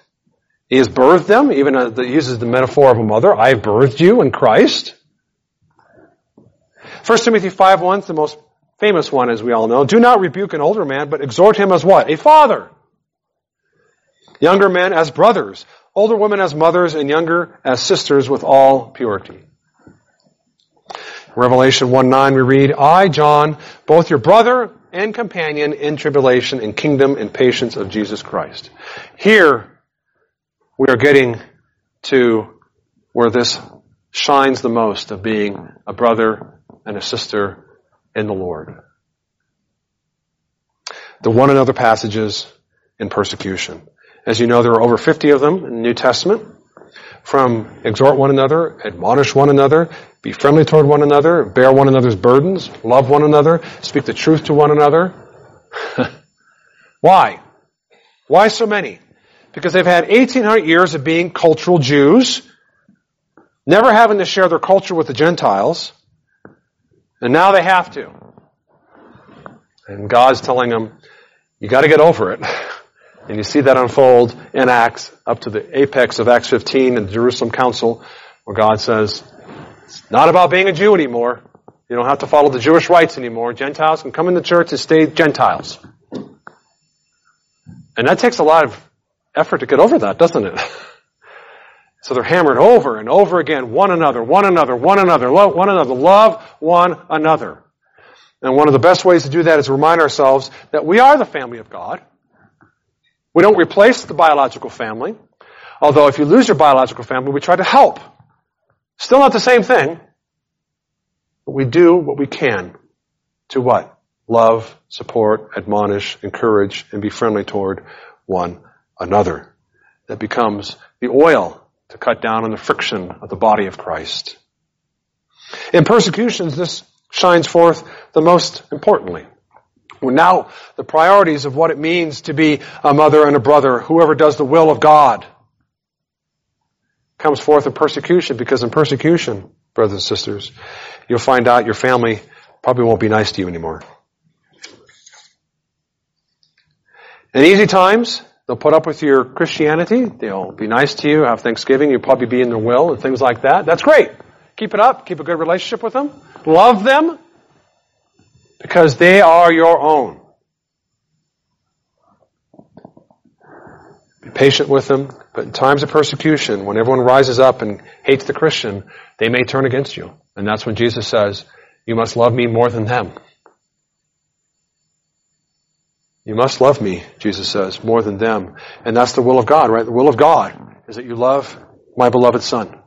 He 0.68 0.78
has 0.78 0.88
birthed 0.88 1.28
them, 1.28 1.51
even 1.51 1.76
uh, 1.76 1.91
he 1.91 2.12
uses 2.14 2.39
the 2.39 2.45
metaphor 2.45 2.91
of 2.91 2.97
a 2.97 3.03
mother. 3.03 3.34
I 3.34 3.49
have 3.49 3.62
birthed 3.62 3.99
you 3.99 4.22
in 4.22 4.32
Christ. 4.32 4.95
1 7.05 7.18
Timothy 7.20 7.49
5.1 7.49 7.99
is 7.99 8.05
the 8.05 8.14
most 8.14 8.38
famous 8.80 9.12
one, 9.12 9.30
as 9.30 9.41
we 9.41 9.51
all 9.51 9.68
know. 9.68 9.86
Do 9.86 9.99
not 9.99 10.20
rebuke 10.20 10.53
an 10.53 10.62
older 10.62 10.86
man, 10.86 11.10
but 11.10 11.22
exhort 11.22 11.57
him 11.57 11.72
as 11.72 11.86
what? 11.86 12.10
A 12.10 12.18
father 12.18 12.70
younger 14.40 14.70
men 14.70 14.94
as 14.94 15.12
brothers, 15.12 15.66
older 15.96 16.16
women 16.16 16.40
as 16.40 16.56
mothers, 16.56 16.96
and 16.96 17.10
younger 17.10 17.60
as 17.64 17.82
sisters 17.82 18.30
with 18.30 18.44
all 18.44 18.92
purity. 18.92 19.40
Revelation 21.36 21.92
1 21.92 22.10
9 22.10 22.34
we 22.34 22.42
read, 22.42 22.74
I, 22.74 23.08
John, 23.08 23.58
both 23.86 24.10
your 24.10 24.20
brother 24.20 24.72
and 24.92 25.14
companion 25.14 25.74
in 25.74 25.96
tribulation 25.96 26.62
and 26.62 26.76
kingdom 26.76 27.16
and 27.18 27.32
patience 27.32 27.76
of 27.76 27.90
Jesus 27.90 28.22
Christ. 28.22 28.70
Here, 29.18 29.80
we 30.78 30.88
are 30.88 30.98
getting 30.98 31.40
to 32.04 32.60
where 33.14 33.30
this 33.30 33.60
shines 34.12 34.62
the 34.62 34.70
most 34.70 35.12
of 35.12 35.22
being 35.22 35.70
a 35.86 35.94
brother 35.94 36.60
and 36.86 36.98
a 36.98 37.02
sister 37.02 37.66
in 38.16 38.28
the 38.28 38.34
Lord. 38.34 38.80
The 41.22 41.32
one 41.32 41.50
another 41.50 41.74
passages 41.74 42.52
in 42.98 43.10
persecution. 43.10 43.82
As 44.30 44.40
you 44.40 44.46
know, 44.46 44.62
there 44.62 44.74
are 44.74 44.82
over 44.84 44.96
50 44.96 45.32
of 45.32 45.42
them 45.42 45.66
in 45.66 45.74
the 45.74 45.82
New 45.82 45.96
Testament. 45.96 46.46
From 47.24 47.82
exhort 47.84 48.16
one 48.16 48.30
another, 48.30 48.80
admonish 48.86 49.34
one 49.34 49.50
another, 49.50 49.90
be 50.22 50.34
friendly 50.34 50.66
toward 50.66 50.86
one 50.86 51.02
another, 51.02 51.46
bear 51.46 51.74
one 51.74 51.88
another's 51.88 52.16
burdens, 52.16 52.70
love 52.84 53.10
one 53.10 53.24
another, 53.24 53.60
speak 53.82 54.04
the 54.04 54.14
truth 54.14 54.44
to 54.44 54.54
one 54.54 54.70
another. 54.70 55.16
Why? 57.02 57.42
Why 58.28 58.50
so 58.50 58.68
many? 58.68 59.00
Because 59.52 59.74
they've 59.74 59.84
had 59.84 60.10
1800 60.10 60.64
years 60.64 60.94
of 60.94 61.04
being 61.04 61.32
cultural 61.32 61.80
Jews, 61.80 62.44
never 63.66 63.92
having 63.92 64.20
to 64.20 64.26
share 64.26 64.48
their 64.48 64.60
culture 64.60 64.94
with 64.94 65.08
the 65.08 65.14
Gentiles, 65.16 65.92
and 67.20 67.34
now 67.34 67.52
they 67.52 67.64
have 67.64 67.90
to. 67.96 68.12
And 69.88 70.08
God's 70.08 70.40
telling 70.40 70.70
them, 70.70 71.00
you 71.60 71.68
gotta 71.68 71.88
get 71.88 72.00
over 72.00 72.34
it. 72.34 72.42
And 73.28 73.38
you 73.38 73.43
see 73.43 73.61
that 73.61 73.78
unfold 73.78 74.36
in 74.53 74.70
Acts 74.70 75.11
up 75.26 75.41
to 75.41 75.49
the 75.49 75.80
apex 75.80 76.20
of 76.20 76.28
Acts 76.28 76.47
15 76.47 76.97
and 76.97 77.07
the 77.07 77.11
Jerusalem 77.11 77.51
Council 77.51 78.03
where 78.43 78.55
God 78.55 78.80
says, 78.80 79.24
it's 79.86 80.09
not 80.09 80.30
about 80.30 80.49
being 80.49 80.67
a 80.67 80.72
Jew 80.72 80.95
anymore. 80.95 81.41
You 81.89 81.95
don't 81.95 82.07
have 82.07 82.20
to 82.20 82.28
follow 82.28 82.49
the 82.49 82.59
Jewish 82.59 82.89
rites 82.89 83.17
anymore. 83.17 83.53
Gentiles 83.53 84.01
can 84.01 84.11
come 84.11 84.28
in 84.28 84.34
the 84.34 84.41
church 84.41 84.72
and 84.72 84.80
stay 84.80 85.07
Gentiles. 85.07 85.80
And 87.97 88.07
that 88.07 88.20
takes 88.20 88.39
a 88.39 88.43
lot 88.43 88.65
of 88.65 88.89
effort 89.36 89.59
to 89.59 89.65
get 89.65 89.80
over 89.80 89.99
that, 89.99 90.17
doesn't 90.17 90.45
it? 90.45 90.59
So 92.01 92.13
they're 92.13 92.24
hammered 92.24 92.57
over 92.57 92.97
and 92.97 93.09
over 93.09 93.39
again, 93.39 93.72
one 93.72 93.91
another, 93.91 94.24
one 94.24 94.45
another, 94.45 94.74
one 94.74 94.99
another, 94.99 95.30
love 95.30 95.53
one 95.53 95.67
another, 95.67 95.93
love 95.93 96.41
one 96.59 96.97
another. 97.09 97.61
And 98.41 98.55
one 98.55 98.70
of 98.70 98.74
the 98.74 98.80
best 98.80 99.03
ways 99.03 99.24
to 99.24 99.30
do 99.30 99.43
that 99.43 99.59
is 99.59 99.70
remind 99.70 99.99
ourselves 99.99 100.49
that 100.72 100.86
we 100.86 100.99
are 100.99 101.17
the 101.17 101.26
family 101.26 101.57
of 101.57 101.70
God. 101.70 102.01
We 103.34 103.44
don't 103.44 103.58
replace 103.58 104.04
the 104.04 104.14
biological 104.14 104.70
family. 104.70 105.16
Although 105.82 106.08
if 106.08 106.18
you 106.18 106.26
lose 106.26 106.48
your 106.48 106.58
biological 106.58 107.04
family, 107.04 107.32
we 107.32 107.40
try 107.40 107.56
to 107.56 107.64
help. 107.64 108.00
Still 108.98 109.20
not 109.20 109.32
the 109.32 109.40
same 109.40 109.64
thing. 109.64 110.00
But 111.46 111.54
we 111.54 111.66
do 111.66 111.96
what 111.96 112.18
we 112.18 112.28
can 112.28 112.76
to 113.50 113.62
what? 113.62 113.98
Love, 114.28 114.78
support, 114.90 115.52
admonish, 115.58 116.18
encourage, 116.22 116.86
and 116.92 117.02
be 117.02 117.10
friendly 117.10 117.44
toward 117.44 117.86
one 118.26 118.62
another. 119.00 119.56
That 120.08 120.20
becomes 120.20 120.76
the 121.00 121.08
oil 121.08 121.66
to 121.90 121.98
cut 121.98 122.22
down 122.22 122.44
on 122.44 122.52
the 122.52 122.58
friction 122.58 123.12
of 123.22 123.30
the 123.30 123.36
body 123.36 123.66
of 123.66 123.78
Christ. 123.78 124.38
In 125.74 125.84
persecutions, 125.84 126.56
this 126.56 126.84
shines 127.12 127.48
forth 127.48 127.84
the 128.14 128.22
most 128.22 128.62
importantly. 128.72 129.26
Well, 130.02 130.16
now, 130.16 130.50
the 130.78 130.84
priorities 130.84 131.45
of 131.45 131.56
what 131.56 131.72
it 131.72 131.78
means 131.78 132.22
to 132.22 132.34
be 132.34 132.62
a 132.84 132.93
mother 132.93 133.28
and 133.28 133.36
a 133.36 133.39
brother, 133.39 133.80
whoever 133.80 134.16
does 134.16 134.38
the 134.38 134.45
will 134.45 134.70
of 134.70 134.80
God, 134.80 135.26
comes 137.18 137.39
forth 137.39 137.68
in 137.68 137.74
persecution 137.74 138.38
because 138.38 138.64
in 138.64 138.70
persecution, 138.70 139.50
brothers 139.74 139.93
and 139.93 140.02
sisters, 140.02 140.52
you'll 141.10 141.20
find 141.20 141.47
out 141.47 141.66
your 141.66 141.74
family 141.74 142.22
probably 142.62 142.86
won't 142.86 143.02
be 143.02 143.10
nice 143.10 143.34
to 143.34 143.41
you 143.41 143.47
anymore. 143.47 143.84
In 147.34 147.43
easy 147.43 147.68
times, 147.68 148.22
they'll 148.47 148.56
put 148.56 148.74
up 148.74 148.88
with 148.88 149.04
your 149.04 149.26
Christianity. 149.26 150.06
They'll 150.06 150.52
be 150.52 150.68
nice 150.68 150.95
to 150.95 151.10
you, 151.10 151.22
have 151.24 151.41
Thanksgiving. 151.41 151.91
You'll 151.91 152.00
probably 152.00 152.28
be 152.28 152.41
in 152.41 152.50
their 152.50 152.58
will 152.58 152.93
and 152.93 153.02
things 153.02 153.22
like 153.22 153.41
that. 153.41 153.66
That's 153.66 153.84
great. 153.84 154.12
Keep 154.56 154.74
it 154.74 154.80
up. 154.80 155.06
Keep 155.06 155.20
a 155.20 155.24
good 155.24 155.38
relationship 155.38 155.84
with 155.84 155.93
them. 155.93 156.12
Love 156.45 156.84
them 156.84 157.20
because 158.60 158.97
they 158.97 159.22
are 159.22 159.51
your 159.51 159.80
own. 159.80 160.20
Be 164.22 164.30
patient 164.30 164.70
with 164.70 164.88
them, 164.88 165.10
but 165.34 165.45
in 165.45 165.51
times 165.51 165.82
of 165.82 165.89
persecution, 165.89 166.66
when 166.66 166.78
everyone 166.78 166.99
rises 166.99 167.39
up 167.39 167.62
and 167.62 167.82
hates 168.03 168.26
the 168.26 168.34
Christian, 168.34 168.84
they 169.18 169.30
may 169.30 169.43
turn 169.43 169.66
against 169.66 169.95
you. 169.95 170.14
And 170.36 170.47
that's 170.47 170.66
when 170.66 170.76
Jesus 170.76 171.07
says, 171.07 171.45
you 171.86 171.95
must 171.95 172.18
love 172.18 172.34
me 172.34 172.45
more 172.47 172.70
than 172.70 172.86
them. 172.86 173.14
You 176.26 176.36
must 176.36 176.62
love 176.62 176.82
me, 176.82 177.03
Jesus 177.18 177.49
says, 177.49 177.84
more 177.84 178.03
than 178.03 178.18
them. 178.18 178.55
And 178.86 178.95
that's 178.95 179.14
the 179.14 179.22
will 179.22 179.39
of 179.39 179.45
God, 179.45 179.72
right? 179.72 179.86
The 179.86 179.91
will 179.91 180.10
of 180.10 180.18
God 180.18 180.76
is 180.88 180.97
that 180.97 181.05
you 181.05 181.16
love 181.16 181.57
my 181.97 182.10
beloved 182.10 182.43
Son. 182.43 182.78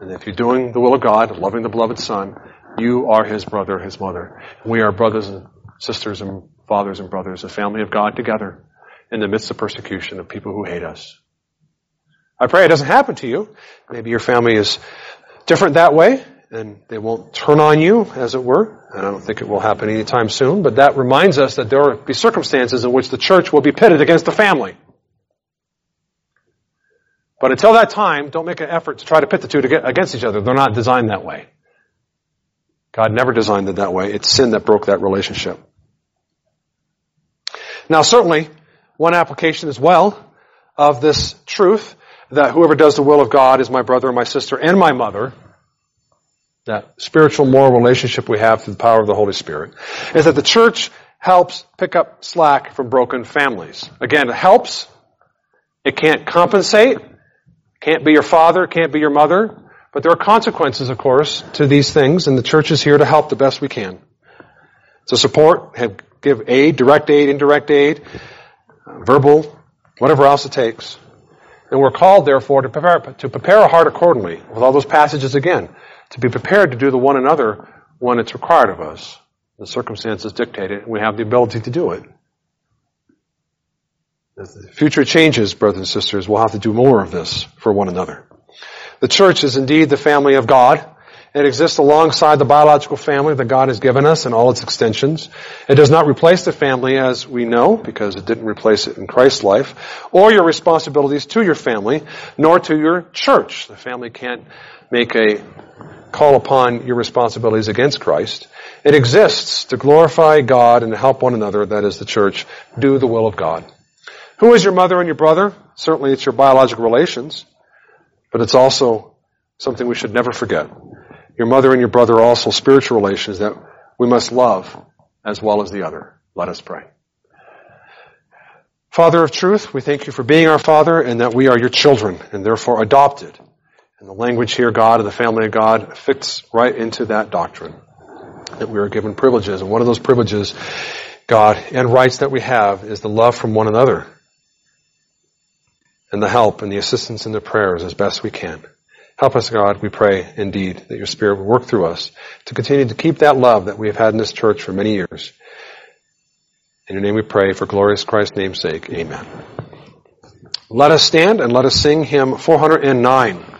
And 0.00 0.12
if 0.12 0.26
you're 0.26 0.34
doing 0.34 0.72
the 0.72 0.80
will 0.80 0.94
of 0.94 1.00
God, 1.00 1.36
loving 1.38 1.62
the 1.62 1.68
beloved 1.68 1.98
Son, 1.98 2.36
you 2.76 3.10
are 3.10 3.24
his 3.24 3.44
brother, 3.44 3.78
his 3.78 3.98
mother. 3.98 4.42
We 4.64 4.80
are 4.80 4.92
brothers 4.92 5.28
and 5.28 5.46
sisters 5.78 6.20
and 6.20 6.48
fathers 6.66 7.00
and 7.00 7.08
brothers, 7.08 7.44
a 7.44 7.48
family 7.48 7.82
of 7.82 7.90
God 7.90 8.16
together 8.16 8.64
in 9.10 9.20
the 9.20 9.28
midst 9.28 9.50
of 9.50 9.56
persecution 9.56 10.20
of 10.20 10.28
people 10.28 10.52
who 10.52 10.64
hate 10.64 10.82
us. 10.82 11.18
I 12.38 12.46
pray 12.46 12.64
it 12.64 12.68
doesn't 12.68 12.86
happen 12.86 13.14
to 13.16 13.26
you. 13.26 13.56
Maybe 13.90 14.10
your 14.10 14.20
family 14.20 14.54
is 14.54 14.78
different 15.46 15.74
that 15.74 15.94
way 15.94 16.24
and 16.50 16.80
they 16.88 16.98
won't 16.98 17.32
turn 17.34 17.60
on 17.60 17.80
you, 17.80 18.04
as 18.14 18.34
it 18.34 18.42
were. 18.42 18.86
And 18.90 19.06
I 19.06 19.10
don't 19.10 19.20
think 19.20 19.42
it 19.42 19.48
will 19.48 19.60
happen 19.60 19.90
anytime 19.90 20.28
soon, 20.30 20.62
but 20.62 20.76
that 20.76 20.96
reminds 20.96 21.38
us 21.38 21.56
that 21.56 21.68
there 21.68 21.80
will 21.80 21.96
be 21.96 22.14
circumstances 22.14 22.84
in 22.84 22.92
which 22.92 23.10
the 23.10 23.18
church 23.18 23.52
will 23.52 23.60
be 23.60 23.72
pitted 23.72 24.00
against 24.00 24.24
the 24.24 24.32
family. 24.32 24.76
But 27.40 27.52
until 27.52 27.74
that 27.74 27.90
time, 27.90 28.30
don't 28.30 28.46
make 28.46 28.60
an 28.60 28.70
effort 28.70 28.98
to 28.98 29.04
try 29.04 29.20
to 29.20 29.26
pit 29.26 29.42
the 29.42 29.48
two 29.48 29.58
against 29.58 30.14
each 30.14 30.24
other. 30.24 30.40
They're 30.40 30.54
not 30.54 30.74
designed 30.74 31.10
that 31.10 31.24
way. 31.24 31.48
God 32.98 33.12
never 33.12 33.32
designed 33.32 33.68
it 33.68 33.76
that 33.76 33.92
way. 33.92 34.12
It's 34.12 34.28
sin 34.28 34.50
that 34.50 34.64
broke 34.64 34.86
that 34.86 35.00
relationship. 35.00 35.56
Now 37.88 38.02
certainly, 38.02 38.50
one 38.96 39.14
application 39.14 39.68
as 39.68 39.78
well 39.78 40.18
of 40.76 41.00
this 41.00 41.36
truth 41.46 41.94
that 42.32 42.50
whoever 42.50 42.74
does 42.74 42.96
the 42.96 43.04
will 43.04 43.20
of 43.20 43.30
God 43.30 43.60
is 43.60 43.70
my 43.70 43.82
brother 43.82 44.08
and 44.08 44.16
my 44.16 44.24
sister 44.24 44.56
and 44.56 44.76
my 44.80 44.90
mother, 44.90 45.32
that 46.64 46.94
spiritual 46.98 47.46
moral 47.46 47.70
relationship 47.70 48.28
we 48.28 48.40
have 48.40 48.64
through 48.64 48.74
the 48.74 48.82
power 48.82 49.00
of 49.00 49.06
the 49.06 49.14
Holy 49.14 49.32
Spirit, 49.32 49.74
is 50.16 50.24
that 50.24 50.34
the 50.34 50.42
church 50.42 50.90
helps 51.20 51.64
pick 51.76 51.94
up 51.94 52.24
slack 52.24 52.74
from 52.74 52.88
broken 52.88 53.22
families. 53.22 53.88
Again, 54.00 54.28
it 54.28 54.34
helps. 54.34 54.88
It 55.84 55.94
can't 55.94 56.26
compensate. 56.26 56.98
Can't 57.78 58.04
be 58.04 58.10
your 58.10 58.22
father, 58.22 58.66
can't 58.66 58.92
be 58.92 58.98
your 58.98 59.10
mother. 59.10 59.67
But 59.92 60.02
there 60.02 60.12
are 60.12 60.16
consequences, 60.16 60.90
of 60.90 60.98
course, 60.98 61.42
to 61.54 61.66
these 61.66 61.92
things, 61.92 62.26
and 62.26 62.36
the 62.36 62.42
church 62.42 62.70
is 62.70 62.82
here 62.82 62.98
to 62.98 63.04
help 63.04 63.30
the 63.30 63.36
best 63.36 63.60
we 63.60 63.68
can. 63.68 63.98
To 65.08 65.16
support, 65.16 65.76
have, 65.78 65.96
give 66.20 66.48
aid, 66.48 66.76
direct 66.76 67.08
aid, 67.08 67.28
indirect 67.30 67.70
aid, 67.70 68.02
uh, 68.86 69.04
verbal, 69.04 69.58
whatever 69.98 70.26
else 70.26 70.44
it 70.44 70.52
takes. 70.52 70.98
And 71.70 71.80
we're 71.80 71.90
called, 71.90 72.26
therefore, 72.26 72.62
to 72.62 72.68
prepare, 72.68 72.98
to 73.00 73.28
prepare 73.28 73.58
a 73.58 73.68
heart 73.68 73.86
accordingly, 73.86 74.36
with 74.36 74.62
all 74.62 74.72
those 74.72 74.84
passages 74.84 75.34
again, 75.34 75.68
to 76.10 76.20
be 76.20 76.28
prepared 76.28 76.72
to 76.72 76.76
do 76.76 76.90
the 76.90 76.98
one 76.98 77.16
another 77.16 77.68
when 77.98 78.18
it's 78.18 78.34
required 78.34 78.70
of 78.70 78.80
us. 78.80 79.18
The 79.58 79.66
circumstances 79.66 80.32
dictate 80.32 80.70
it, 80.70 80.82
and 80.82 80.88
we 80.88 81.00
have 81.00 81.16
the 81.16 81.22
ability 81.22 81.60
to 81.60 81.70
do 81.70 81.92
it. 81.92 82.04
As 84.40 84.54
the 84.54 84.68
future 84.68 85.04
changes, 85.04 85.52
brothers 85.54 85.78
and 85.78 85.88
sisters, 85.88 86.28
we'll 86.28 86.40
have 86.40 86.52
to 86.52 86.60
do 86.60 86.72
more 86.72 87.02
of 87.02 87.10
this 87.10 87.42
for 87.56 87.72
one 87.72 87.88
another. 87.88 88.24
The 89.00 89.08
church 89.08 89.44
is 89.44 89.56
indeed 89.56 89.90
the 89.90 89.96
family 89.96 90.34
of 90.34 90.46
God. 90.46 90.84
It 91.34 91.44
exists 91.44 91.78
alongside 91.78 92.38
the 92.38 92.44
biological 92.44 92.96
family 92.96 93.34
that 93.34 93.44
God 93.44 93.68
has 93.68 93.80
given 93.80 94.06
us 94.06 94.24
and 94.24 94.34
all 94.34 94.50
its 94.50 94.62
extensions. 94.62 95.28
It 95.68 95.74
does 95.74 95.90
not 95.90 96.06
replace 96.06 96.44
the 96.44 96.52
family 96.52 96.96
as 96.96 97.28
we 97.28 97.44
know, 97.44 97.76
because 97.76 98.16
it 98.16 98.24
didn't 98.24 98.46
replace 98.46 98.86
it 98.86 98.96
in 98.96 99.06
Christ's 99.06 99.44
life, 99.44 100.06
or 100.10 100.32
your 100.32 100.44
responsibilities 100.44 101.26
to 101.26 101.42
your 101.42 101.54
family, 101.54 102.02
nor 102.38 102.58
to 102.60 102.76
your 102.76 103.02
church. 103.12 103.68
The 103.68 103.76
family 103.76 104.10
can't 104.10 104.42
make 104.90 105.14
a 105.14 105.44
call 106.10 106.34
upon 106.34 106.86
your 106.86 106.96
responsibilities 106.96 107.68
against 107.68 108.00
Christ. 108.00 108.48
It 108.82 108.94
exists 108.94 109.64
to 109.66 109.76
glorify 109.76 110.40
God 110.40 110.82
and 110.82 110.92
to 110.92 110.98
help 110.98 111.22
one 111.22 111.34
another, 111.34 111.66
that 111.66 111.84
is 111.84 111.98
the 111.98 112.06
church, 112.06 112.46
do 112.78 112.98
the 112.98 113.06
will 113.06 113.26
of 113.26 113.36
God. 113.36 113.64
Who 114.38 114.54
is 114.54 114.64
your 114.64 114.72
mother 114.72 114.98
and 114.98 115.06
your 115.06 115.14
brother? 115.14 115.52
Certainly 115.74 116.12
it's 116.14 116.24
your 116.24 116.32
biological 116.32 116.84
relations. 116.84 117.44
But 118.30 118.40
it's 118.40 118.54
also 118.54 119.16
something 119.58 119.86
we 119.86 119.94
should 119.94 120.12
never 120.12 120.32
forget. 120.32 120.70
Your 121.36 121.46
mother 121.46 121.70
and 121.72 121.80
your 121.80 121.88
brother 121.88 122.14
are 122.14 122.22
also 122.22 122.50
spiritual 122.50 123.00
relations 123.00 123.38
that 123.38 123.54
we 123.98 124.06
must 124.06 124.32
love 124.32 124.76
as 125.24 125.40
well 125.42 125.62
as 125.62 125.70
the 125.70 125.82
other. 125.86 126.14
Let 126.34 126.48
us 126.48 126.60
pray. 126.60 126.84
Father 128.90 129.22
of 129.22 129.30
truth, 129.30 129.72
we 129.72 129.80
thank 129.80 130.06
you 130.06 130.12
for 130.12 130.22
being 130.22 130.48
our 130.48 130.58
Father 130.58 131.00
and 131.00 131.20
that 131.20 131.34
we 131.34 131.48
are 131.48 131.58
your 131.58 131.68
children 131.68 132.18
and 132.32 132.44
therefore 132.44 132.82
adopted. 132.82 133.38
And 134.00 134.08
the 134.08 134.14
language 134.14 134.54
here, 134.54 134.70
God, 134.70 135.00
of 135.00 135.06
the 135.06 135.12
family 135.12 135.46
of 135.46 135.52
God, 135.52 135.96
fits 135.96 136.42
right 136.52 136.74
into 136.74 137.06
that 137.06 137.30
doctrine. 137.30 137.74
that 138.58 138.68
we 138.68 138.78
are 138.78 138.88
given 138.88 139.14
privileges. 139.14 139.60
And 139.60 139.70
one 139.70 139.80
of 139.80 139.86
those 139.86 139.98
privileges, 139.98 140.54
God, 141.26 141.56
and 141.72 141.92
rights 141.92 142.18
that 142.18 142.30
we 142.30 142.40
have 142.40 142.84
is 142.84 143.00
the 143.00 143.08
love 143.08 143.36
from 143.36 143.54
one 143.54 143.68
another. 143.68 144.06
And 146.10 146.22
the 146.22 146.28
help 146.28 146.62
and 146.62 146.72
the 146.72 146.78
assistance 146.78 147.26
in 147.26 147.32
the 147.32 147.40
prayers 147.40 147.82
as 147.82 147.94
best 147.94 148.22
we 148.22 148.30
can. 148.30 148.64
Help 149.18 149.34
us, 149.36 149.50
God, 149.50 149.82
we 149.82 149.88
pray 149.88 150.32
indeed 150.36 150.84
that 150.88 150.96
your 150.96 151.06
Spirit 151.06 151.38
will 151.38 151.44
work 151.44 151.64
through 151.64 151.86
us 151.86 152.12
to 152.46 152.54
continue 152.54 152.86
to 152.86 152.94
keep 152.94 153.18
that 153.18 153.36
love 153.36 153.66
that 153.66 153.78
we 153.78 153.88
have 153.88 153.96
had 153.96 154.14
in 154.14 154.18
this 154.18 154.32
church 154.32 154.62
for 154.62 154.72
many 154.72 154.94
years. 154.94 155.32
In 156.86 156.94
your 156.94 157.02
name 157.02 157.16
we 157.16 157.22
pray 157.22 157.52
for 157.52 157.66
glorious 157.66 158.04
Christ's 158.04 158.36
name's 158.36 158.60
sake. 158.60 158.88
Amen. 158.90 159.26
Let 160.70 160.90
us 160.92 161.02
stand 161.02 161.40
and 161.40 161.52
let 161.52 161.64
us 161.64 161.74
sing 161.74 162.04
hymn 162.04 162.36
409. 162.36 163.57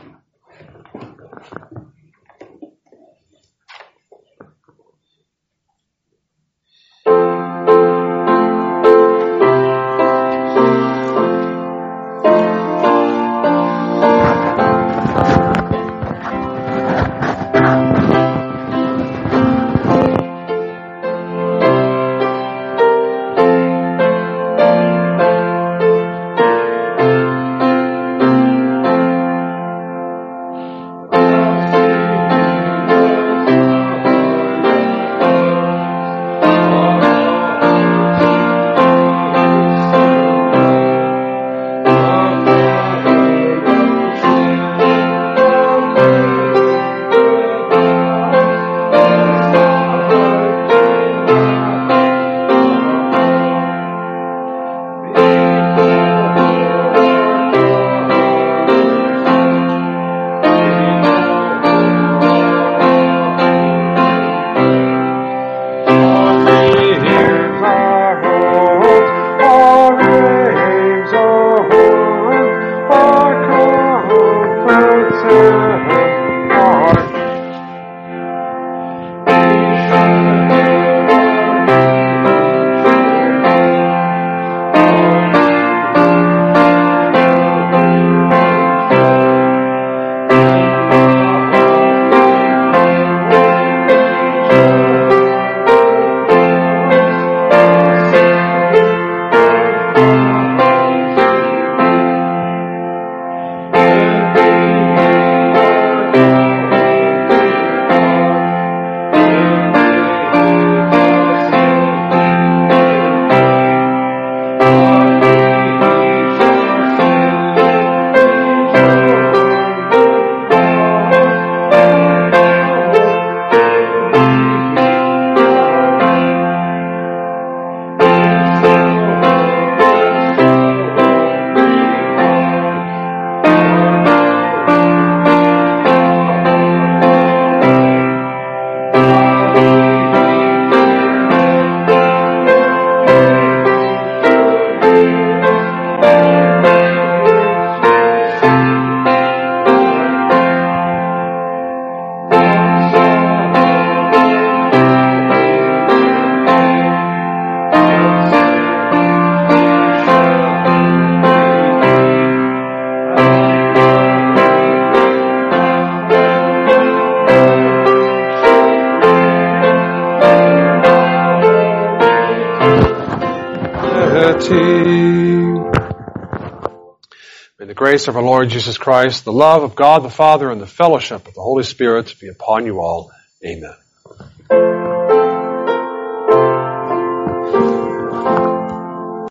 Grace 177.98 178.06
of 178.06 178.14
our 178.14 178.22
Lord 178.22 178.48
Jesus 178.48 178.78
Christ, 178.78 179.24
the 179.24 179.32
love 179.32 179.64
of 179.64 179.74
God 179.74 180.04
the 180.04 180.08
Father, 180.08 180.52
and 180.52 180.60
the 180.60 180.68
fellowship 180.68 181.26
of 181.26 181.34
the 181.34 181.40
Holy 181.40 181.64
Spirit 181.64 182.14
be 182.20 182.28
upon 182.28 182.64
you 182.64 182.78
all. 182.78 183.10
Amen. 183.44 183.74